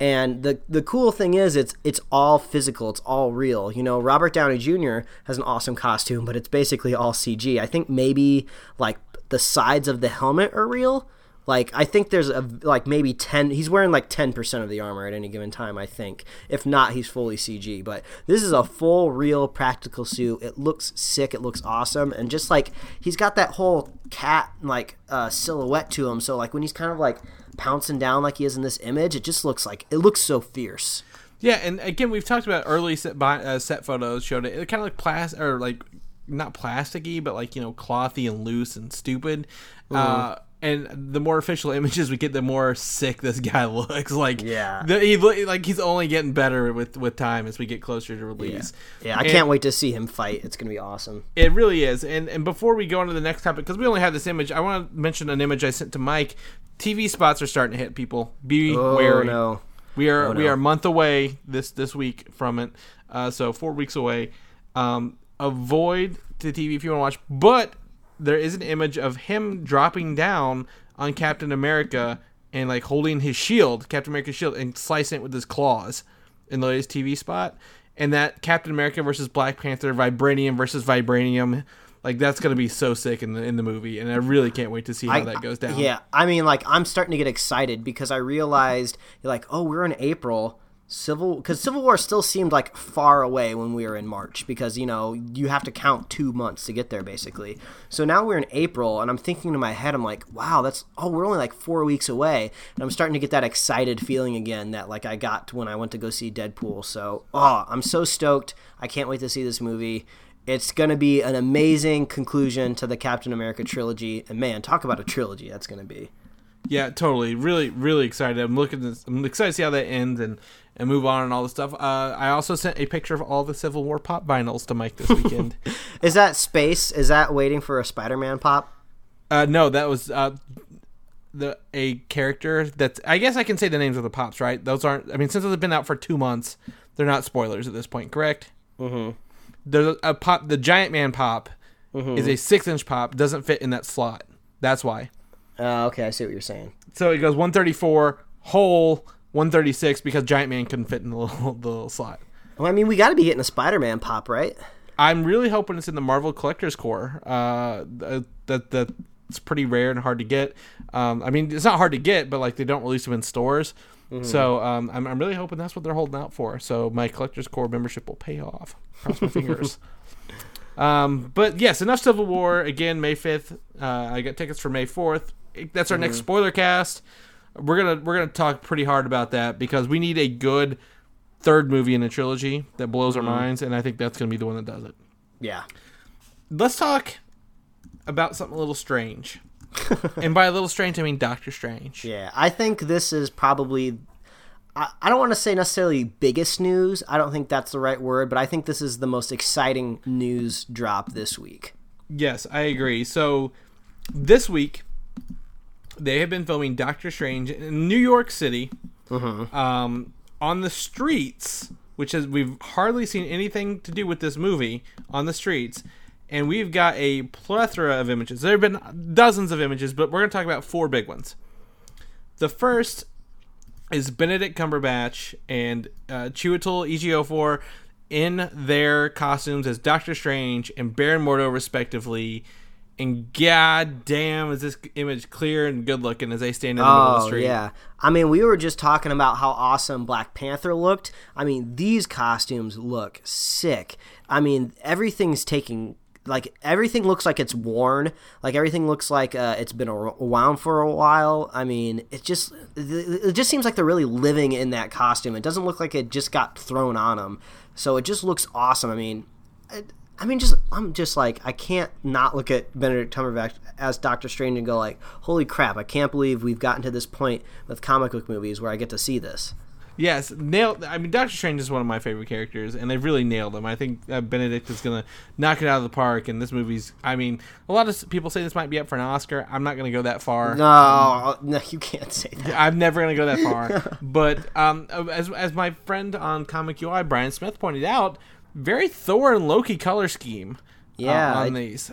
[0.00, 3.70] And the the cool thing is it's it's all physical, it's all real.
[3.70, 4.98] You know, Robert Downey Jr.
[5.24, 7.58] has an awesome costume, but it's basically all CG.
[7.60, 8.46] I think maybe
[8.76, 8.98] like
[9.28, 11.08] the sides of the helmet are real.
[11.46, 15.06] Like I think there's a like maybe 10 he's wearing like 10% of the armor
[15.06, 16.24] at any given time, I think.
[16.48, 20.42] If not, he's fully CG, but this is a full real practical suit.
[20.42, 22.70] It looks sick, it looks awesome and just like
[23.00, 26.90] he's got that whole cat like uh, silhouette to him, so like when he's kind
[26.90, 27.18] of like
[27.56, 30.40] pouncing down like he is in this image, it just looks like it looks so
[30.40, 31.02] fierce.
[31.40, 34.80] Yeah, and again, we've talked about early set, uh, set photos showed it, it kind
[34.80, 35.82] of like plastic or like
[36.26, 39.46] not plasticky, but like you know clothy and loose and stupid.
[39.90, 44.10] Uh, and the more official images we get, the more sick this guy looks.
[44.10, 44.82] Like Yeah.
[44.86, 48.24] the, he like he's only getting better with with time as we get closer to
[48.24, 48.72] release.
[49.02, 50.40] Yeah, I And- can't wait to see him fight.
[50.44, 51.24] It's gonna be awesome.
[51.36, 52.02] It really is.
[52.02, 54.26] And and before we go on to the next topic, because we only have this
[54.26, 56.34] image, I want to mention an image I sent to Mike.
[56.78, 58.34] TV spots are starting to hit people.
[58.44, 59.26] Be Oh wary.
[59.26, 59.60] no.
[59.96, 60.50] We are we no.
[60.50, 62.72] are a month away this this week from it,
[63.10, 64.30] uh, so four weeks away.
[64.74, 67.74] Um, avoid the TV if you want to watch, but
[68.20, 72.20] there is an image of him dropping down on Captain America
[72.52, 76.04] and like holding his shield, Captain America's shield, and slicing it with his claws
[76.48, 77.56] in the latest TV spot.
[77.96, 81.64] And that Captain America versus Black Panther, Vibranium versus Vibranium,
[82.02, 84.70] like that's gonna be so sick in the in the movie, and I really can't
[84.70, 85.78] wait to see how I- that goes down.
[85.78, 89.84] Yeah, I mean, like I'm starting to get excited because I realized, like, oh, we're
[89.84, 90.60] in April.
[90.94, 94.78] Civil, because Civil War still seemed like far away when we were in March, because
[94.78, 97.58] you know you have to count two months to get there, basically.
[97.88, 100.84] So now we're in April, and I'm thinking in my head, I'm like, wow, that's
[100.96, 104.36] oh, we're only like four weeks away, and I'm starting to get that excited feeling
[104.36, 106.84] again that like I got when I went to go see Deadpool.
[106.84, 108.54] So, oh, I'm so stoked!
[108.78, 110.06] I can't wait to see this movie.
[110.46, 114.24] It's to be an amazing conclusion to the Captain America trilogy.
[114.28, 116.10] And man, talk about a trilogy that's to be.
[116.68, 117.34] Yeah, totally.
[117.34, 118.38] Really, really excited.
[118.38, 118.96] I'm looking.
[119.06, 120.38] I'm excited to see how that ends and
[120.76, 121.72] and move on and all this stuff.
[121.74, 124.96] Uh, I also sent a picture of all the Civil War pop vinyls to Mike
[124.96, 125.56] this weekend.
[126.02, 126.90] Is that space?
[126.90, 128.72] Is that waiting for a Spider Man pop?
[129.30, 130.36] uh, no, that was uh,
[131.32, 133.00] the a character that's.
[133.06, 134.64] I guess I can say the names of the pops, right?
[134.64, 135.12] Those aren't.
[135.12, 136.56] I mean, since they've been out for two months,
[136.96, 138.50] they're not spoilers at this point, correct?
[138.78, 139.16] Mm-hmm.
[139.66, 140.48] There's a, a pop.
[140.48, 141.48] The Giant Man pop
[141.94, 143.16] is a six inch pop.
[143.16, 144.24] Doesn't fit in that slot.
[144.60, 145.10] That's why.
[145.58, 146.72] Uh, okay, I see what you're saying.
[146.94, 151.68] So it goes 134 whole 136 because Giant Man couldn't fit in the little, the
[151.68, 152.20] little slot.
[152.56, 154.56] Well, I mean, we got to be getting a Spider Man pop, right?
[154.98, 157.20] I'm really hoping it's in the Marvel Collector's Corps.
[157.26, 158.94] Uh, th- that
[159.28, 160.54] it's pretty rare and hard to get.
[160.92, 163.22] Um, I mean, it's not hard to get, but like they don't release them in
[163.22, 163.74] stores.
[164.22, 166.60] So um, I'm, I'm really hoping that's what they're holding out for.
[166.60, 168.76] So my Collector's Corps membership will pay off.
[169.02, 169.78] Cross my fingers.
[170.76, 172.60] Um, but yes, enough Civil War.
[172.60, 173.58] Again, May 5th.
[173.80, 175.30] Uh, I got tickets for May 4th.
[175.72, 177.00] That's our next spoiler cast.
[177.56, 180.78] We're gonna we're gonna talk pretty hard about that because we need a good
[181.40, 183.30] third movie in a trilogy that blows our mm-hmm.
[183.30, 184.94] minds, and I think that's gonna be the one that does it.
[185.40, 185.64] Yeah.
[186.50, 187.18] Let's talk
[188.06, 189.40] about something a little strange,
[190.16, 192.04] and by a little strange, I mean Doctor Strange.
[192.04, 192.30] Yeah.
[192.34, 193.98] I think this is probably.
[194.76, 197.04] I, I don't want to say necessarily biggest news.
[197.08, 200.00] I don't think that's the right word, but I think this is the most exciting
[200.04, 201.74] news drop this week.
[202.08, 203.04] Yes, I agree.
[203.04, 203.52] So
[204.12, 204.82] this week
[205.98, 208.70] they have been filming Doctor Strange in New York City,
[209.52, 214.82] um, on the streets, which is we've hardly seen anything to do with this movie
[215.10, 215.82] on the streets,
[216.28, 218.40] and we've got a plethora of images.
[218.40, 221.36] There have been dozens of images, but we're going to talk about four big ones.
[222.38, 223.04] The first
[223.92, 227.60] is Benedict Cumberbatch and uh, Chiwetel Ejiofor
[228.10, 232.44] in their costumes as Doctor Strange and Baron Mordo, respectively.
[232.98, 236.82] And god damn, is this image clear and good looking as they stand in the
[236.84, 237.42] middle of the Oh street?
[237.44, 237.70] yeah,
[238.00, 241.10] I mean, we were just talking about how awesome Black Panther looked.
[241.34, 243.96] I mean, these costumes look sick.
[244.28, 248.12] I mean, everything's taking like everything looks like it's worn.
[248.42, 251.50] Like everything looks like uh, it's been around for a while.
[251.52, 255.34] I mean, it just it just seems like they're really living in that costume.
[255.34, 257.40] It doesn't look like it just got thrown on them.
[257.74, 258.90] So it just looks awesome.
[258.90, 259.26] I mean.
[260.18, 264.28] I mean, just I'm just like I can't not look at Benedict Cumberbatch as Doctor
[264.28, 265.76] Strange and go like, "Holy crap!
[265.76, 268.90] I can't believe we've gotten to this point with comic book movies where I get
[268.90, 269.54] to see this."
[269.96, 270.82] Yes, nailed.
[270.82, 273.64] I mean, Doctor Strange is one of my favorite characters, and they've really nailed him.
[273.64, 275.04] I think uh, Benedict is gonna
[275.38, 276.92] knock it out of the park, and this movie's.
[277.04, 279.46] I mean, a lot of people say this might be up for an Oscar.
[279.50, 280.56] I'm not gonna go that far.
[280.56, 282.60] No, no, you can't say that.
[282.60, 283.98] I'm never gonna go that far.
[284.02, 288.18] but um, as as my friend on Comic UI, Brian Smith pointed out,
[288.54, 290.58] very Thor and Loki color scheme.
[290.60, 290.62] uh,
[290.96, 291.90] Yeah, on I- these.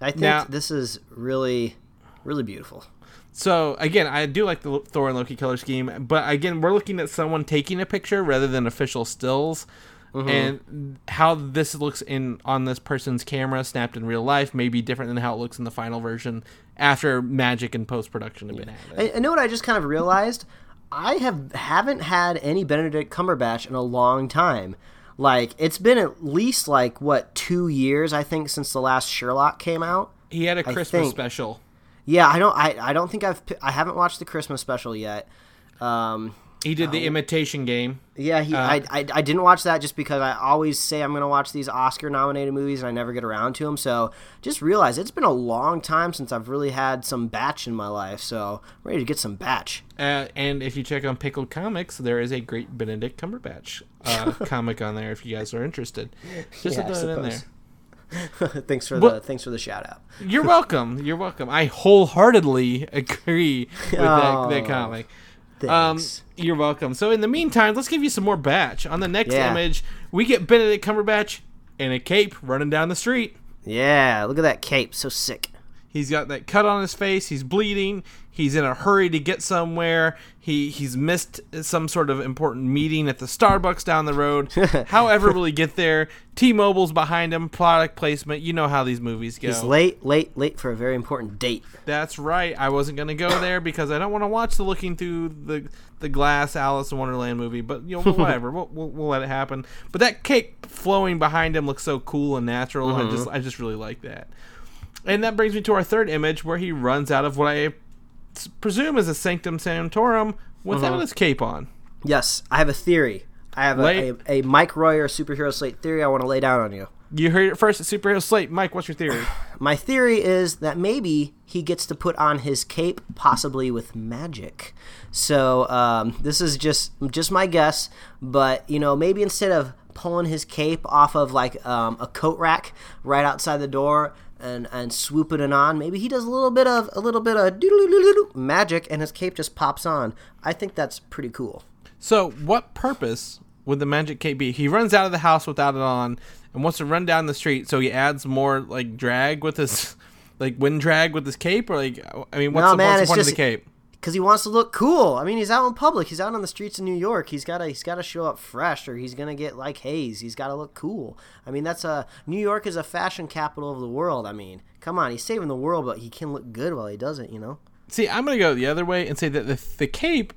[0.00, 1.76] I think Now- this is really,
[2.24, 2.84] really beautiful.
[3.32, 6.98] So again, I do like the Thor and Loki color scheme, but again, we're looking
[7.00, 9.66] at someone taking a picture rather than official stills,
[10.14, 14.80] and how this looks in on this person's camera snapped in real life may be
[14.80, 16.42] different than how it looks in the final version
[16.78, 19.12] after magic and post production have been added.
[19.14, 20.46] I, I know what I just kind of realized.
[20.90, 24.74] I have haven't had any Benedict Cumberbatch in a long time.
[25.18, 29.58] Like it's been at least like what two years I think since the last Sherlock
[29.58, 30.10] came out.
[30.30, 31.60] He had a Christmas special.
[32.04, 32.56] Yeah, I don't.
[32.56, 33.42] I, I don't think I've.
[33.62, 35.28] I haven't watched the Christmas special yet.
[35.80, 38.00] Um, He did the imitation game.
[38.16, 38.54] yeah, he.
[38.54, 39.06] Uh, I, I.
[39.12, 42.54] I didn't watch that just because I always say I'm going to watch these Oscar-nominated
[42.54, 43.76] movies and I never get around to them.
[43.76, 44.12] So
[44.42, 47.88] just realize it's been a long time since I've really had some batch in my
[47.88, 48.20] life.
[48.20, 49.82] So I'm ready to get some batch.
[49.98, 54.32] Uh, and if you check on Pickled Comics, there is a great Benedict Cumberbatch uh,
[54.46, 56.14] comic on there if you guys are interested.
[56.62, 57.42] Just Yeah, throw it in there.
[58.68, 60.00] thanks for Well- the thanks for the shout out.
[60.20, 61.04] You're welcome.
[61.04, 61.48] You're welcome.
[61.50, 65.08] I wholeheartedly agree with that, that Oh, comic.
[65.62, 66.22] Um, Thanks.
[66.36, 66.92] you're welcome.
[66.94, 68.86] So in the meantime, let's give you some more batch.
[68.86, 69.50] On the next Yeah.
[69.50, 69.82] image,
[70.12, 71.40] we get Benedict Cumberbatch
[71.78, 73.36] in a cape running down the street.
[73.64, 75.48] yeah, look at that cape, so sick.
[75.96, 77.28] He's got that cut on his face.
[77.28, 78.04] He's bleeding.
[78.30, 80.14] He's in a hurry to get somewhere.
[80.38, 84.52] He he's missed some sort of important meeting at the Starbucks down the road.
[84.88, 86.08] However, will he get there?
[86.34, 87.48] T-Mobile's behind him.
[87.48, 88.42] Product placement.
[88.42, 89.48] You know how these movies go.
[89.48, 91.64] He's late, late, late for a very important date.
[91.86, 92.54] That's right.
[92.58, 95.68] I wasn't gonna go there because I don't want to watch the looking through the
[96.00, 97.62] the glass Alice in Wonderland movie.
[97.62, 98.50] But you know, whatever.
[98.50, 99.64] we'll, we'll, we'll let it happen.
[99.92, 102.94] But that cake flowing behind him looks so cool and natural.
[102.94, 103.16] I mm-hmm.
[103.16, 104.28] just I just really like that.
[105.06, 107.74] And that brings me to our third image where he runs out of what I
[108.60, 110.34] presume is a Sanctum Sanctorum
[110.64, 111.68] without his cape on.
[112.04, 113.24] Yes, I have a theory.
[113.54, 116.60] I have a, a, a Mike Royer superhero slate theory I want to lay down
[116.60, 116.88] on you.
[117.14, 118.50] You heard it first at Superhero Slate.
[118.50, 119.24] Mike, what's your theory?
[119.58, 124.74] My theory is that maybe he gets to put on his cape, possibly with magic.
[125.12, 127.88] So um, this is just just my guess,
[128.20, 132.38] but you know, maybe instead of pulling his cape off of like um, a coat
[132.38, 136.50] rack right outside the door and and swooping it on, maybe he does a little
[136.50, 140.14] bit of a little bit of magic, and his cape just pops on.
[140.42, 141.62] I think that's pretty cool.
[141.98, 144.52] So, what purpose would the magic cape be?
[144.52, 146.18] He runs out of the house without it on
[146.54, 149.96] and wants to run down the street, so he adds more like drag with his
[150.38, 151.98] like wind drag with his cape, or like
[152.32, 153.66] I mean, what's No, the, man, what's the point just- of the cape?
[154.06, 155.14] Because he wants to look cool.
[155.14, 156.06] I mean, he's out in public.
[156.06, 157.30] He's out on the streets of New York.
[157.30, 160.20] He's got to he's got to show up fresh, or he's gonna get like Hayes.
[160.20, 161.18] He's got to look cool.
[161.44, 164.24] I mean, that's a New York is a fashion capital of the world.
[164.24, 166.96] I mean, come on, he's saving the world, but he can look good while he
[166.96, 167.30] does it.
[167.30, 167.58] You know?
[167.88, 170.32] See, I'm gonna go the other way and say that the the cape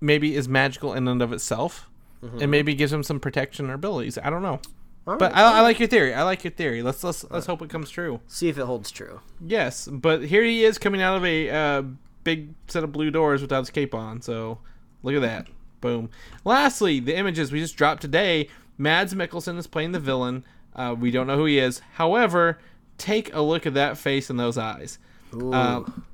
[0.00, 1.88] maybe is magical in and of itself,
[2.20, 4.18] and maybe gives him some protection or abilities.
[4.18, 4.58] I don't know.
[5.06, 6.14] All But I, I like your theory.
[6.14, 6.82] I like your theory.
[6.82, 8.20] Let's let's let's hope it comes true.
[8.26, 9.20] see if it holds true.
[9.40, 11.82] Yes, but here he is coming out of a uh,
[12.24, 14.20] big set of blue doors without his cape on.
[14.22, 14.58] So
[15.02, 15.46] look at that.
[15.80, 16.10] Boom.
[16.44, 18.48] Lastly, the images we just dropped today.
[18.76, 20.44] Mads Mikkelsen is playing the villain.
[20.74, 21.80] Uh, we don't know who he is.
[21.94, 22.58] However,
[22.98, 24.98] take a look at that face and those eyes.
[25.32, 26.04] Um,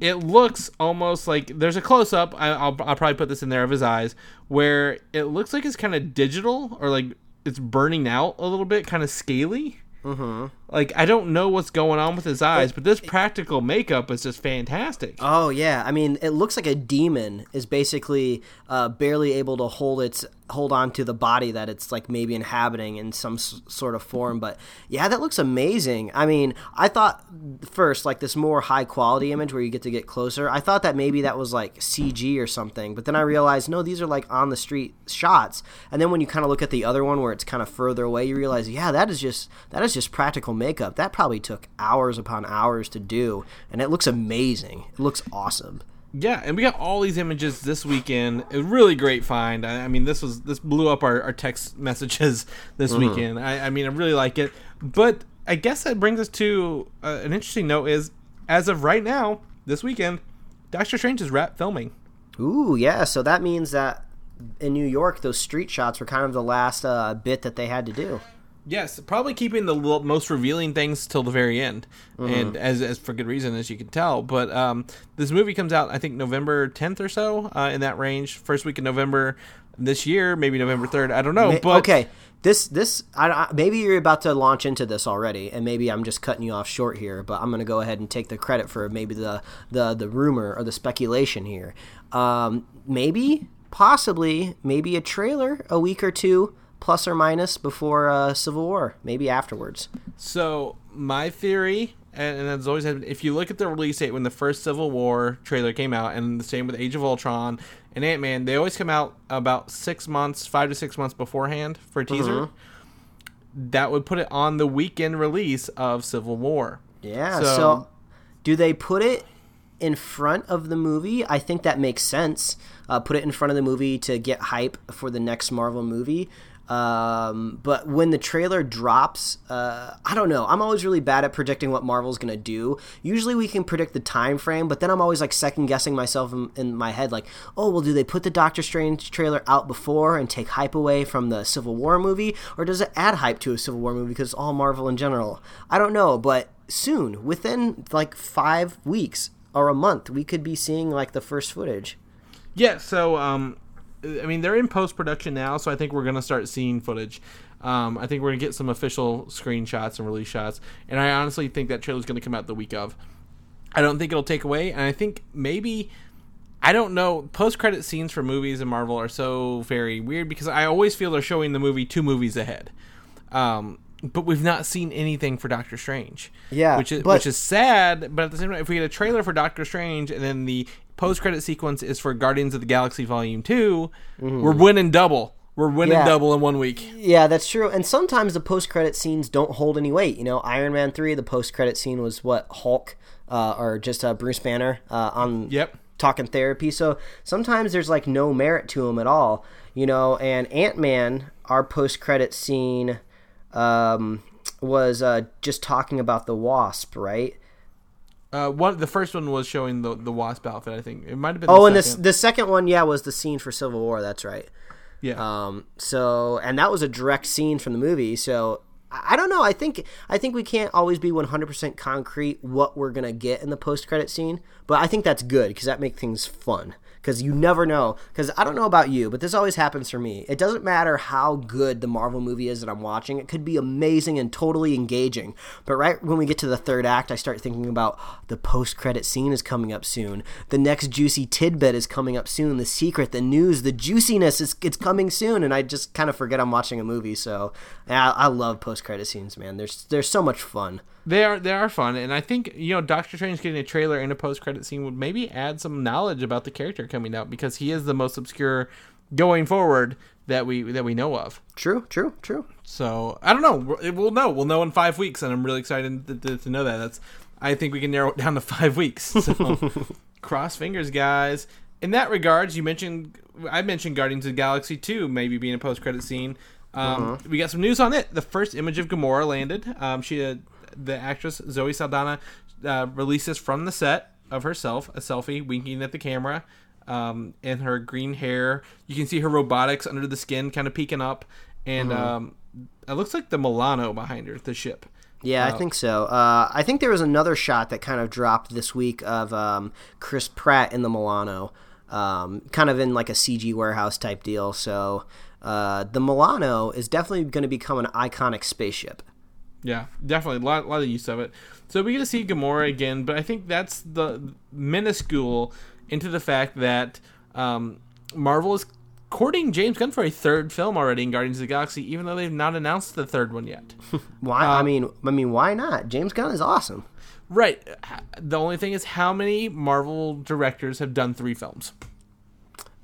[0.00, 2.34] it looks almost like there's a close up.
[2.38, 4.14] I'll, I'll probably put this in there of his eyes
[4.48, 7.06] where it looks like it's kind of digital or like
[7.44, 9.78] it's burning out a little bit, kind of scaly.
[10.04, 10.46] Mm-hmm.
[10.70, 14.22] Like I don't know what's going on with his eyes, but this practical makeup is
[14.22, 15.16] just fantastic.
[15.20, 19.68] Oh yeah, I mean, it looks like a demon is basically uh, barely able to
[19.68, 23.60] hold its hold on to the body that it's like maybe inhabiting in some s-
[23.68, 24.40] sort of form.
[24.40, 24.58] But
[24.88, 26.10] yeah, that looks amazing.
[26.14, 27.22] I mean, I thought
[27.70, 30.48] first like this more high quality image where you get to get closer.
[30.48, 33.82] I thought that maybe that was like CG or something, but then I realized no,
[33.82, 35.62] these are like on the street shots.
[35.90, 37.68] And then when you kind of look at the other one where it's kind of
[37.68, 40.96] further away, you realize yeah, that is just that is just practical makeup.
[40.96, 44.84] That probably took hours upon hours to do, and it looks amazing.
[44.92, 45.82] It looks awesome.
[46.12, 48.44] Yeah, and we got all these images this weekend.
[48.50, 49.64] A really great find.
[49.66, 52.46] I, I mean, this was this blew up our, our text messages
[52.76, 53.38] this weekend.
[53.38, 54.52] I, I mean, I really like it.
[54.80, 58.10] But I guess that brings us to uh, an interesting note: is
[58.48, 60.20] as of right now, this weekend,
[60.70, 61.92] Doctor Strange is wrapped filming.
[62.40, 63.04] Ooh, yeah.
[63.04, 64.04] So that means that
[64.60, 67.66] in New York, those street shots were kind of the last uh, bit that they
[67.66, 68.20] had to do.
[68.66, 71.86] Yes, probably keeping the most revealing things till the very end,
[72.18, 72.34] Mm-hmm.
[72.34, 74.22] and as, as for good reason, as you can tell.
[74.22, 74.84] But um,
[75.16, 78.36] this movie comes out, I think, November 10th or so, uh, in that range.
[78.38, 79.36] First week of November
[79.78, 81.12] this year, maybe November 3rd.
[81.12, 81.58] I don't know.
[81.62, 82.08] But okay,
[82.42, 86.02] this this I, I, maybe you're about to launch into this already, and maybe I'm
[86.04, 87.22] just cutting you off short here.
[87.22, 89.40] But I'm going to go ahead and take the credit for maybe the
[89.70, 91.74] the the rumor or the speculation here.
[92.12, 98.34] Um, maybe, possibly, maybe a trailer a week or two plus or minus before uh,
[98.34, 99.88] Civil War, maybe afterwards.
[100.16, 104.12] So my theory, and, and that's always had, if you look at the release date
[104.12, 107.58] when the first Civil War trailer came out, and the same with Age of Ultron
[107.94, 111.78] and Ant Man, they always come out about six months, five to six months beforehand
[111.90, 112.48] for a teaser.
[113.54, 116.80] That would put it on the weekend release of Civil War.
[117.02, 117.40] Yeah.
[117.40, 117.88] So- So,
[118.44, 119.24] do they put it
[119.80, 121.24] in front of the movie?
[121.26, 122.56] I think that makes sense.
[122.88, 125.82] Uh, put it in front of the movie to get hype for the next Marvel
[125.82, 126.28] movie.
[126.68, 130.46] Um, but when the trailer drops, uh, I don't know.
[130.46, 132.76] I'm always really bad at predicting what Marvel's gonna do.
[133.02, 136.32] Usually we can predict the time frame, but then I'm always like second guessing myself
[136.32, 139.66] in, in my head, like, oh well, do they put the Doctor Strange trailer out
[139.66, 143.38] before and take hype away from the Civil War movie, or does it add hype
[143.40, 145.42] to a Civil War movie because it's all Marvel in general?
[145.70, 150.54] I don't know, but soon, within like five weeks or a month, we could be
[150.54, 151.98] seeing like the first footage.
[152.54, 153.56] Yeah, so um,
[154.04, 157.20] I mean they're in post production now, so I think we're gonna start seeing footage.
[157.60, 161.48] Um, I think we're gonna get some official screenshots and release shots, and I honestly
[161.48, 162.96] think that trailer's gonna come out the week of.
[163.72, 165.90] I don't think it'll take away, and I think maybe
[166.62, 167.28] I don't know.
[167.32, 171.10] Post credit scenes for movies in Marvel are so very weird because I always feel
[171.10, 172.70] they're showing the movie two movies ahead.
[173.30, 176.30] Um, but we've not seen anything for Doctor Strange.
[176.50, 178.14] Yeah, which is but- which is sad.
[178.14, 180.44] But at the same time, if we get a trailer for Doctor Strange and then
[180.44, 183.90] the post credit sequence is for Guardians of the Galaxy Volume 2
[184.20, 185.34] we we're winning double.
[185.56, 186.06] We're winning Mm-hmm.
[186.06, 186.12] Yeah.
[186.12, 186.88] double in one week.
[186.96, 187.68] Yeah, that's true.
[187.68, 190.16] And sometimes the post credit scenes don't hold any weight.
[190.16, 192.96] You know, Iron Man three, the post credit scene was what Hulk
[193.28, 195.76] uh, or just uh, Bruce Banner uh, on Yep.
[195.98, 196.70] talking therapy.
[196.70, 199.44] So sometimes there's like no merit to them at all.
[199.74, 203.00] You know, and Ant Man, our post credit scene
[203.52, 204.22] um,
[204.60, 207.34] was uh, just talking about the Wasp, right?
[208.30, 210.78] Uh, one the first one was showing the the wasp outfit.
[210.78, 211.48] I think it might have been.
[211.48, 214.02] Oh, and this the second one, yeah, was the scene for Civil War.
[214.02, 214.46] That's right.
[215.00, 215.14] yeah.
[215.16, 218.16] Um, so, and that was a direct scene from the movie.
[218.16, 219.42] So, I I don't know.
[219.42, 223.48] I think I think we can't always be 100% concrete what we're gonna get in
[223.48, 226.74] the post credit scene, but I think that's good because that makes things fun.
[227.00, 227.96] Because you never know.
[228.12, 230.24] Because I don't know about you, but this always happens for me.
[230.28, 233.56] It doesn't matter how good the Marvel movie is that I'm watching; it could be
[233.56, 235.34] amazing and totally engaging.
[235.64, 238.76] But right when we get to the third act, I start thinking about the post
[238.76, 240.22] credit scene is coming up soon.
[240.50, 242.56] The next juicy tidbit is coming up soon.
[242.56, 246.16] The secret, the news, the juiciness is it's coming soon, and I just kind of
[246.16, 247.14] forget I'm watching a movie.
[247.14, 247.52] So
[247.88, 249.56] I, I love post credit scenes, man.
[249.56, 250.80] There's there's so much fun.
[251.08, 253.98] They are they are fun, and I think you know Doctor Strange getting a trailer
[253.98, 257.56] and a post credit scene would maybe add some knowledge about the character out because
[257.56, 258.68] he is the most obscure
[259.14, 259.96] going forward
[260.26, 261.40] that we that we know of.
[261.56, 262.44] True, true, true.
[262.62, 263.76] So I don't know.
[263.92, 264.28] We'll- know.
[264.28, 266.76] We'll know in five weeks, and I'm really excited to, to, to know that.
[266.78, 267.00] That's
[267.40, 269.04] I think we can narrow it down to five weeks.
[269.04, 269.70] So
[270.20, 271.46] cross fingers, guys.
[271.80, 273.18] In that regards, you mentioned
[273.50, 276.36] I mentioned Guardians of the Galaxy 2 maybe being a post credit scene.
[276.74, 278.12] Um, We got some news on it.
[278.12, 279.74] The first image of Gamora landed.
[279.80, 280.36] Um, she, uh,
[280.76, 282.18] the actress Zoe Saldana,
[282.64, 286.44] uh, releases from the set of herself a selfie, winking at the camera.
[286.88, 290.72] Um, and her green hair, you can see her robotics under the skin, kind of
[290.72, 291.26] peeking up,
[291.66, 292.34] and um,
[292.88, 294.86] it looks like the Milano behind her, the ship.
[295.22, 296.04] Yeah, I think so.
[296.04, 299.72] Uh, I think there was another shot that kind of dropped this week of um,
[300.00, 301.52] Chris Pratt in the Milano,
[301.90, 304.52] um, kind of in like a CG warehouse type deal.
[304.52, 305.04] So
[305.42, 309.02] uh, the Milano is definitely going to become an iconic spaceship.
[309.64, 311.32] Yeah, definitely a lot, a lot of use of it.
[311.68, 315.52] So we get to see Gamora again, but I think that's the minuscule
[315.88, 317.00] into the fact that
[317.34, 317.80] um,
[318.14, 318.66] Marvel is
[319.10, 322.16] courting James Gunn for a third film already in Guardians of the Galaxy, even though
[322.16, 323.74] they've not announced the third one yet.
[324.20, 324.44] Why?
[324.44, 325.88] I mean, I mean, why not?
[325.88, 326.84] James Gunn is awesome.
[327.28, 327.62] right.
[328.18, 331.72] The only thing is, how many Marvel directors have done three films?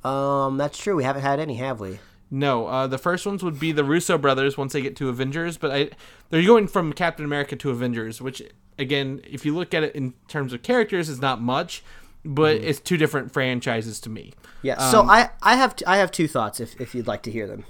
[0.02, 0.96] Um, that's true.
[0.96, 1.98] We haven't had any, have we?
[2.30, 5.57] No, uh, the first ones would be the Russo brothers once they get to Avengers,
[5.57, 5.90] but I,
[6.30, 8.42] they're going from Captain America to Avengers, which
[8.78, 11.82] again, if you look at it in terms of characters, is not much,
[12.25, 14.33] but it's two different franchises to me.
[14.62, 14.91] Yeah.
[14.91, 17.47] so I, I have, t- I have two thoughts if, if you'd like to hear
[17.47, 17.64] them.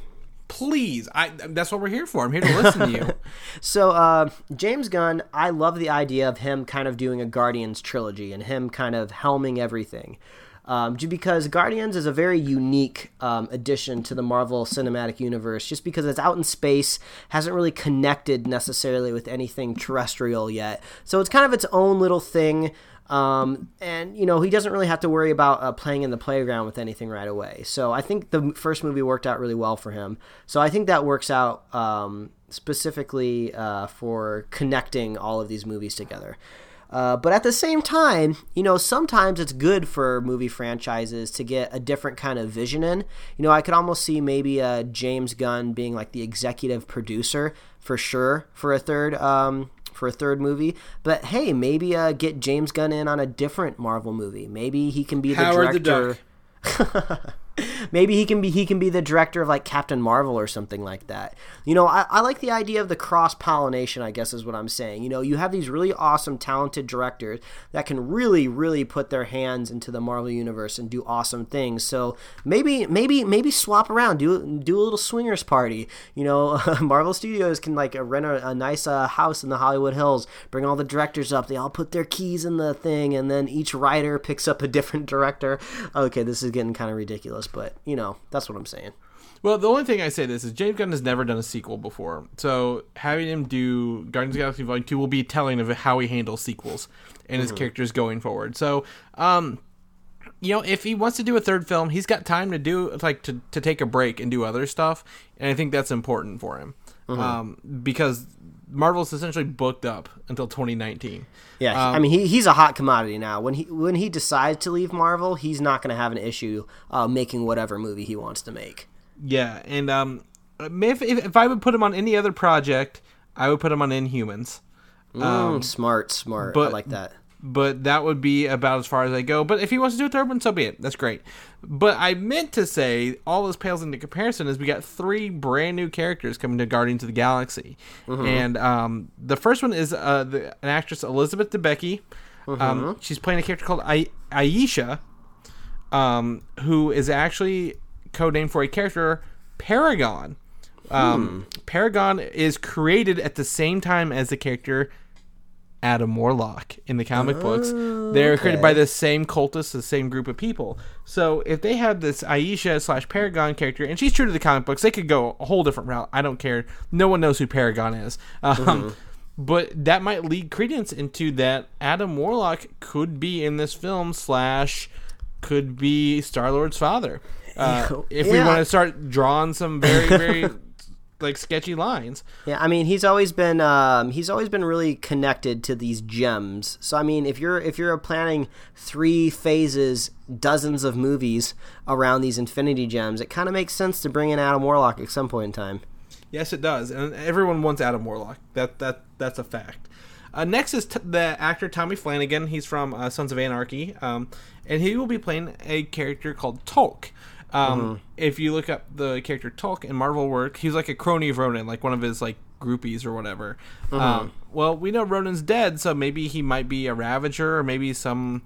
[0.46, 2.24] Please, I that's what we're here for.
[2.24, 3.10] I'm here to listen to you.
[3.60, 7.80] So uh, James Gunn, I love the idea of him kind of doing a Guardians
[7.80, 10.18] trilogy and him kind of helming everything.
[10.66, 15.84] Um, because Guardians is a very unique um, addition to the Marvel Cinematic Universe, just
[15.84, 16.98] because it's out in space,
[17.30, 20.82] hasn't really connected necessarily with anything terrestrial yet.
[21.04, 22.70] So it's kind of its own little thing.
[23.10, 26.16] Um, and you know he doesn't really have to worry about uh, playing in the
[26.16, 27.62] playground with anything right away.
[27.64, 30.16] So I think the first movie worked out really well for him.
[30.46, 35.94] So I think that works out um, specifically uh, for connecting all of these movies
[35.94, 36.38] together.
[36.90, 41.42] Uh, but at the same time, you know, sometimes it's good for movie franchises to
[41.42, 43.00] get a different kind of vision in.
[43.36, 47.52] You know, I could almost see maybe uh, James Gunn being like the executive producer
[47.80, 50.76] for sure for a third um, for a third movie.
[51.02, 54.46] But hey, maybe uh, get James Gunn in on a different Marvel movie.
[54.46, 57.34] Maybe he can be the Howard the director.
[57.92, 60.82] maybe he can be he can be the director of like Captain Marvel or something
[60.82, 61.34] like that.
[61.64, 64.02] You know, I, I like the idea of the cross pollination.
[64.02, 65.02] I guess is what I'm saying.
[65.02, 67.40] You know, you have these really awesome, talented directors
[67.72, 71.84] that can really, really put their hands into the Marvel universe and do awesome things.
[71.84, 75.88] So maybe, maybe, maybe swap around, do do a little swingers party.
[76.14, 79.94] You know, Marvel Studios can like rent a, a nice uh, house in the Hollywood
[79.94, 81.46] Hills, bring all the directors up.
[81.46, 84.68] They all put their keys in the thing, and then each writer picks up a
[84.68, 85.58] different director.
[85.94, 88.92] Okay, this is getting kind of ridiculous, but you know, that's what I'm saying.
[89.42, 91.76] Well, the only thing I say this is James Gunn has never done a sequel
[91.76, 95.98] before, so having him do Guardians of Galaxy Volume Two will be telling of how
[95.98, 96.88] he handles sequels
[97.28, 98.56] and his characters going forward.
[98.56, 98.84] So,
[99.14, 99.58] um,
[100.40, 102.90] you know, if he wants to do a third film, he's got time to do
[103.02, 105.04] like to, to take a break and do other stuff,
[105.36, 106.74] and I think that's important for him
[107.08, 108.26] um, because
[108.68, 111.26] Marvel's essentially booked up until 2019.
[111.58, 113.40] Yeah, I mean he, he's a hot commodity now.
[113.40, 116.66] When he when he decides to leave Marvel, he's not going to have an issue
[116.90, 118.88] uh, making whatever movie he wants to make.
[119.22, 120.24] Yeah, and um,
[120.60, 123.00] if, if if I would put him on any other project,
[123.36, 124.60] I would put him on Inhumans.
[125.14, 126.56] Mm, smart, smart.
[126.56, 127.12] I like that.
[127.46, 129.44] But that would be about as far as I go.
[129.44, 130.80] But if he wants to do a third one, so be it.
[130.80, 131.20] That's great.
[131.62, 135.76] But I meant to say all this pales into comparison is we got three brand
[135.76, 137.76] new characters coming to Guardians of the Galaxy,
[138.08, 142.00] and um, the first one is uh, the, an actress Elizabeth Debicki.
[142.48, 145.00] Um, she's playing a character called I- Ayesha,
[145.92, 147.74] um, who is actually
[148.12, 149.22] codenamed for a character
[149.58, 150.36] Paragon.
[150.90, 154.90] Um, Paragon is created at the same time as the character
[155.84, 157.70] Adam Warlock in the comic books.
[158.14, 160.78] They're created by the same cultists, the same group of people.
[161.04, 164.64] So if they have this Ayesha slash Paragon character, and she's true to the comic
[164.64, 166.08] books, they could go a whole different route.
[166.10, 166.64] I don't care.
[166.90, 168.18] No one knows who Paragon is.
[168.42, 168.96] Um,
[169.36, 174.88] But that might lead credence into that Adam Warlock could be in this film slash
[175.40, 177.20] could be Star Lord's father.
[177.56, 180.48] Uh, if we want to start drawing some very very
[181.24, 182.22] like sketchy lines.
[182.46, 186.78] Yeah, I mean he's always been um, he's always been really connected to these gems.
[186.80, 188.46] So I mean if you're if you're planning
[188.76, 191.54] three phases, dozens of movies
[191.88, 195.10] around these Infinity Gems, it kind of makes sense to bring in Adam Warlock at
[195.10, 195.80] some point in time.
[196.30, 198.38] Yes, it does, and everyone wants Adam Warlock.
[198.54, 199.88] That that that's a fact.
[200.34, 202.48] Uh, next is t- the actor Tommy Flanagan.
[202.48, 204.28] He's from uh, Sons of Anarchy, um,
[204.66, 207.10] and he will be playing a character called Tullk.
[207.54, 211.28] Um, If you look up the character Tullk in Marvel work, he's like a crony
[211.28, 213.56] of Ronan, like one of his like groupies or whatever.
[213.92, 217.92] Um, well, we know Ronan's dead, so maybe he might be a Ravager, or maybe
[217.92, 218.42] some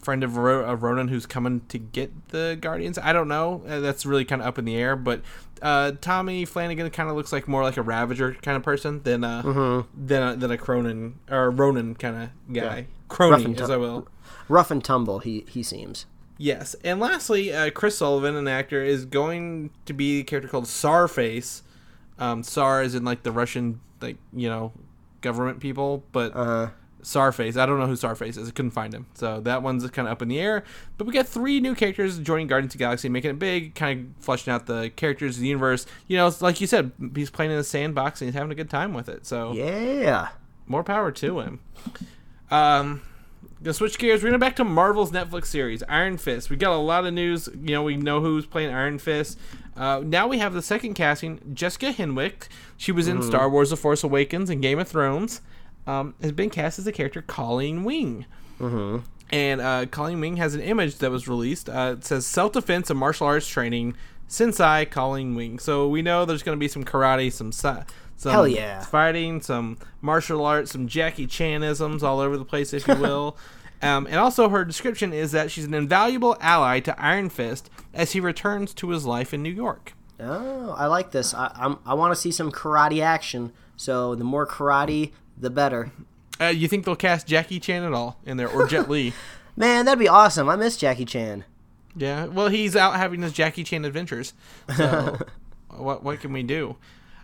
[0.00, 2.98] friend of, Ro- of Ronan who's coming to get the Guardians.
[2.98, 3.62] I don't know.
[3.68, 4.96] Uh, that's really kind of up in the air.
[4.96, 5.22] But
[5.60, 9.22] uh, Tommy Flanagan kind of looks like more like a Ravager kind of person than
[9.24, 9.42] a
[9.96, 12.76] than a, than a Cronin or Ronan kind of guy.
[12.76, 14.08] Rough Crony, and as I will.
[14.48, 16.06] Rough and tumble, he he seems.
[16.38, 20.64] Yes, and lastly, uh, Chris Sullivan, an actor, is going to be a character called
[20.66, 21.62] Sarface.
[22.18, 24.72] Um, Tsar is in like the Russian, like you know,
[25.20, 26.70] government people, but Uh,
[27.02, 27.56] Sarface.
[27.56, 28.48] I don't know who Sarface is.
[28.48, 29.06] I couldn't find him.
[29.14, 30.64] So that one's kind of up in the air.
[30.96, 34.14] But we got three new characters joining Guardians of the Galaxy, making it big, kind
[34.18, 35.86] of fleshing out the characters of the universe.
[36.06, 38.54] You know, it's like you said, he's playing in the sandbox and he's having a
[38.56, 39.26] good time with it.
[39.26, 40.28] So yeah.
[40.66, 41.60] more power to him.
[42.50, 43.02] Um,
[43.62, 44.22] gonna switch gears.
[44.22, 46.50] We're gonna back to Marvel's Netflix series, Iron Fist.
[46.50, 47.48] We got a lot of news.
[47.54, 49.38] You know, we know who's playing Iron Fist.
[49.76, 52.48] Uh, now we have the second casting, Jessica Henwick.
[52.76, 55.40] She was in Star Wars: The Force Awakens and Game of Thrones.
[55.86, 58.26] Um, has been cast as the character Colleen Wing.
[58.60, 58.98] Mm-hmm.
[59.30, 61.68] And uh, Colleen Wing has an image that was released.
[61.68, 63.94] Uh, it says self defense and martial arts training,
[64.28, 65.58] Sensei Colleen Wing.
[65.58, 67.82] So we know there's going to be some karate, some si-
[68.16, 68.82] some Hell yeah.
[68.82, 73.36] fighting, some martial arts, some Jackie Chanisms all over the place, if you will.
[73.82, 78.12] um, and also, her description is that she's an invaluable ally to Iron Fist as
[78.12, 79.94] he returns to his life in New York.
[80.20, 81.32] Oh, I like this.
[81.32, 83.52] I I'm, I want to see some karate action.
[83.76, 85.92] So the more karate, the better.
[86.40, 89.12] Uh, you think they'll cast Jackie Chan at all in there, or Jet Li?
[89.56, 90.48] Man, that'd be awesome.
[90.48, 91.44] I miss Jackie Chan.
[91.96, 94.34] Yeah, well, he's out having his Jackie Chan adventures.
[94.76, 95.18] So,
[95.70, 96.76] what what can we do?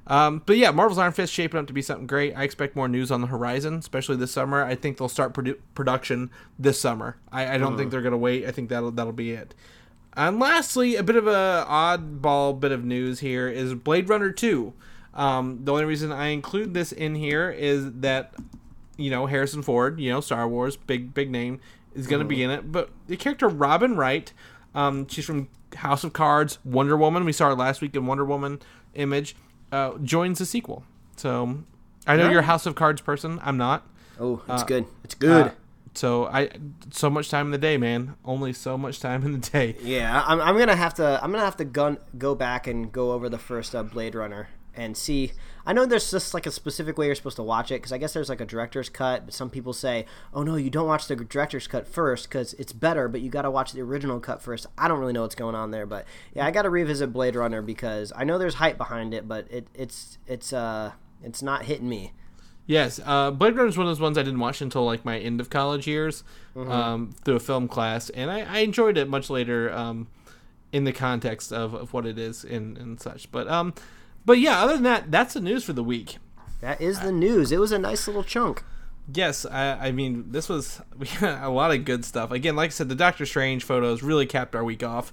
[0.06, 2.34] Um, but yeah, Marvel's Iron Fist shaping up to be something great.
[2.34, 4.62] I expect more news on the horizon, especially this summer.
[4.62, 7.16] I think they'll start produ- production this summer.
[7.32, 8.46] I, I don't think they're gonna wait.
[8.46, 9.54] I think that'll that'll be it.
[10.16, 14.74] And lastly, a bit of a oddball bit of news here is Blade Runner Two.
[15.14, 18.34] Um, the only reason I include this in here is that
[18.96, 21.60] you know Harrison Ford, you know Star Wars, big big name,
[21.94, 22.70] is going to be in it.
[22.70, 24.32] But the character Robin Wright,
[24.74, 27.24] um, she's from House of Cards, Wonder Woman.
[27.24, 28.60] We saw her last week in Wonder Woman
[28.94, 29.36] image.
[29.72, 30.84] Uh, joins the sequel.
[31.16, 31.64] So
[32.06, 33.40] I know you're a House of Cards person.
[33.42, 33.86] I'm not.
[34.20, 34.86] Oh, it's good.
[35.02, 35.46] It's good.
[35.46, 35.50] Uh,
[35.94, 36.50] so I
[36.90, 38.14] so much time in the day, man.
[38.24, 39.76] Only so much time in the day.
[39.82, 41.20] Yeah, I'm, I'm gonna have to.
[41.22, 44.48] I'm gonna have to gun, go back and go over the first uh, Blade Runner
[44.74, 45.32] and see.
[45.66, 47.98] I know there's just like a specific way you're supposed to watch it because I
[47.98, 49.26] guess there's like a director's cut.
[49.26, 52.72] But some people say, "Oh no, you don't watch the director's cut first because it's
[52.72, 54.66] better, but you got to watch the original cut first.
[54.76, 56.04] I don't really know what's going on there, but
[56.34, 59.46] yeah, I got to revisit Blade Runner because I know there's hype behind it, but
[59.50, 60.92] it, it's it's uh
[61.22, 62.12] it's not hitting me.
[62.66, 65.18] Yes, uh, Blade Runner is one of those ones I didn't watch until like my
[65.18, 66.24] end of college years
[66.56, 70.08] um, through a film class, and I, I enjoyed it much later um,
[70.72, 73.30] in the context of, of what it is and, and such.
[73.30, 73.74] But um,
[74.24, 76.18] but yeah, other than that, that's the news for the week.
[76.60, 77.52] That is the news.
[77.52, 78.62] It was a nice little chunk.
[79.12, 82.30] Yes, I, I mean this was we had a lot of good stuff.
[82.30, 85.12] Again, like I said, the Doctor Strange photos really capped our week off.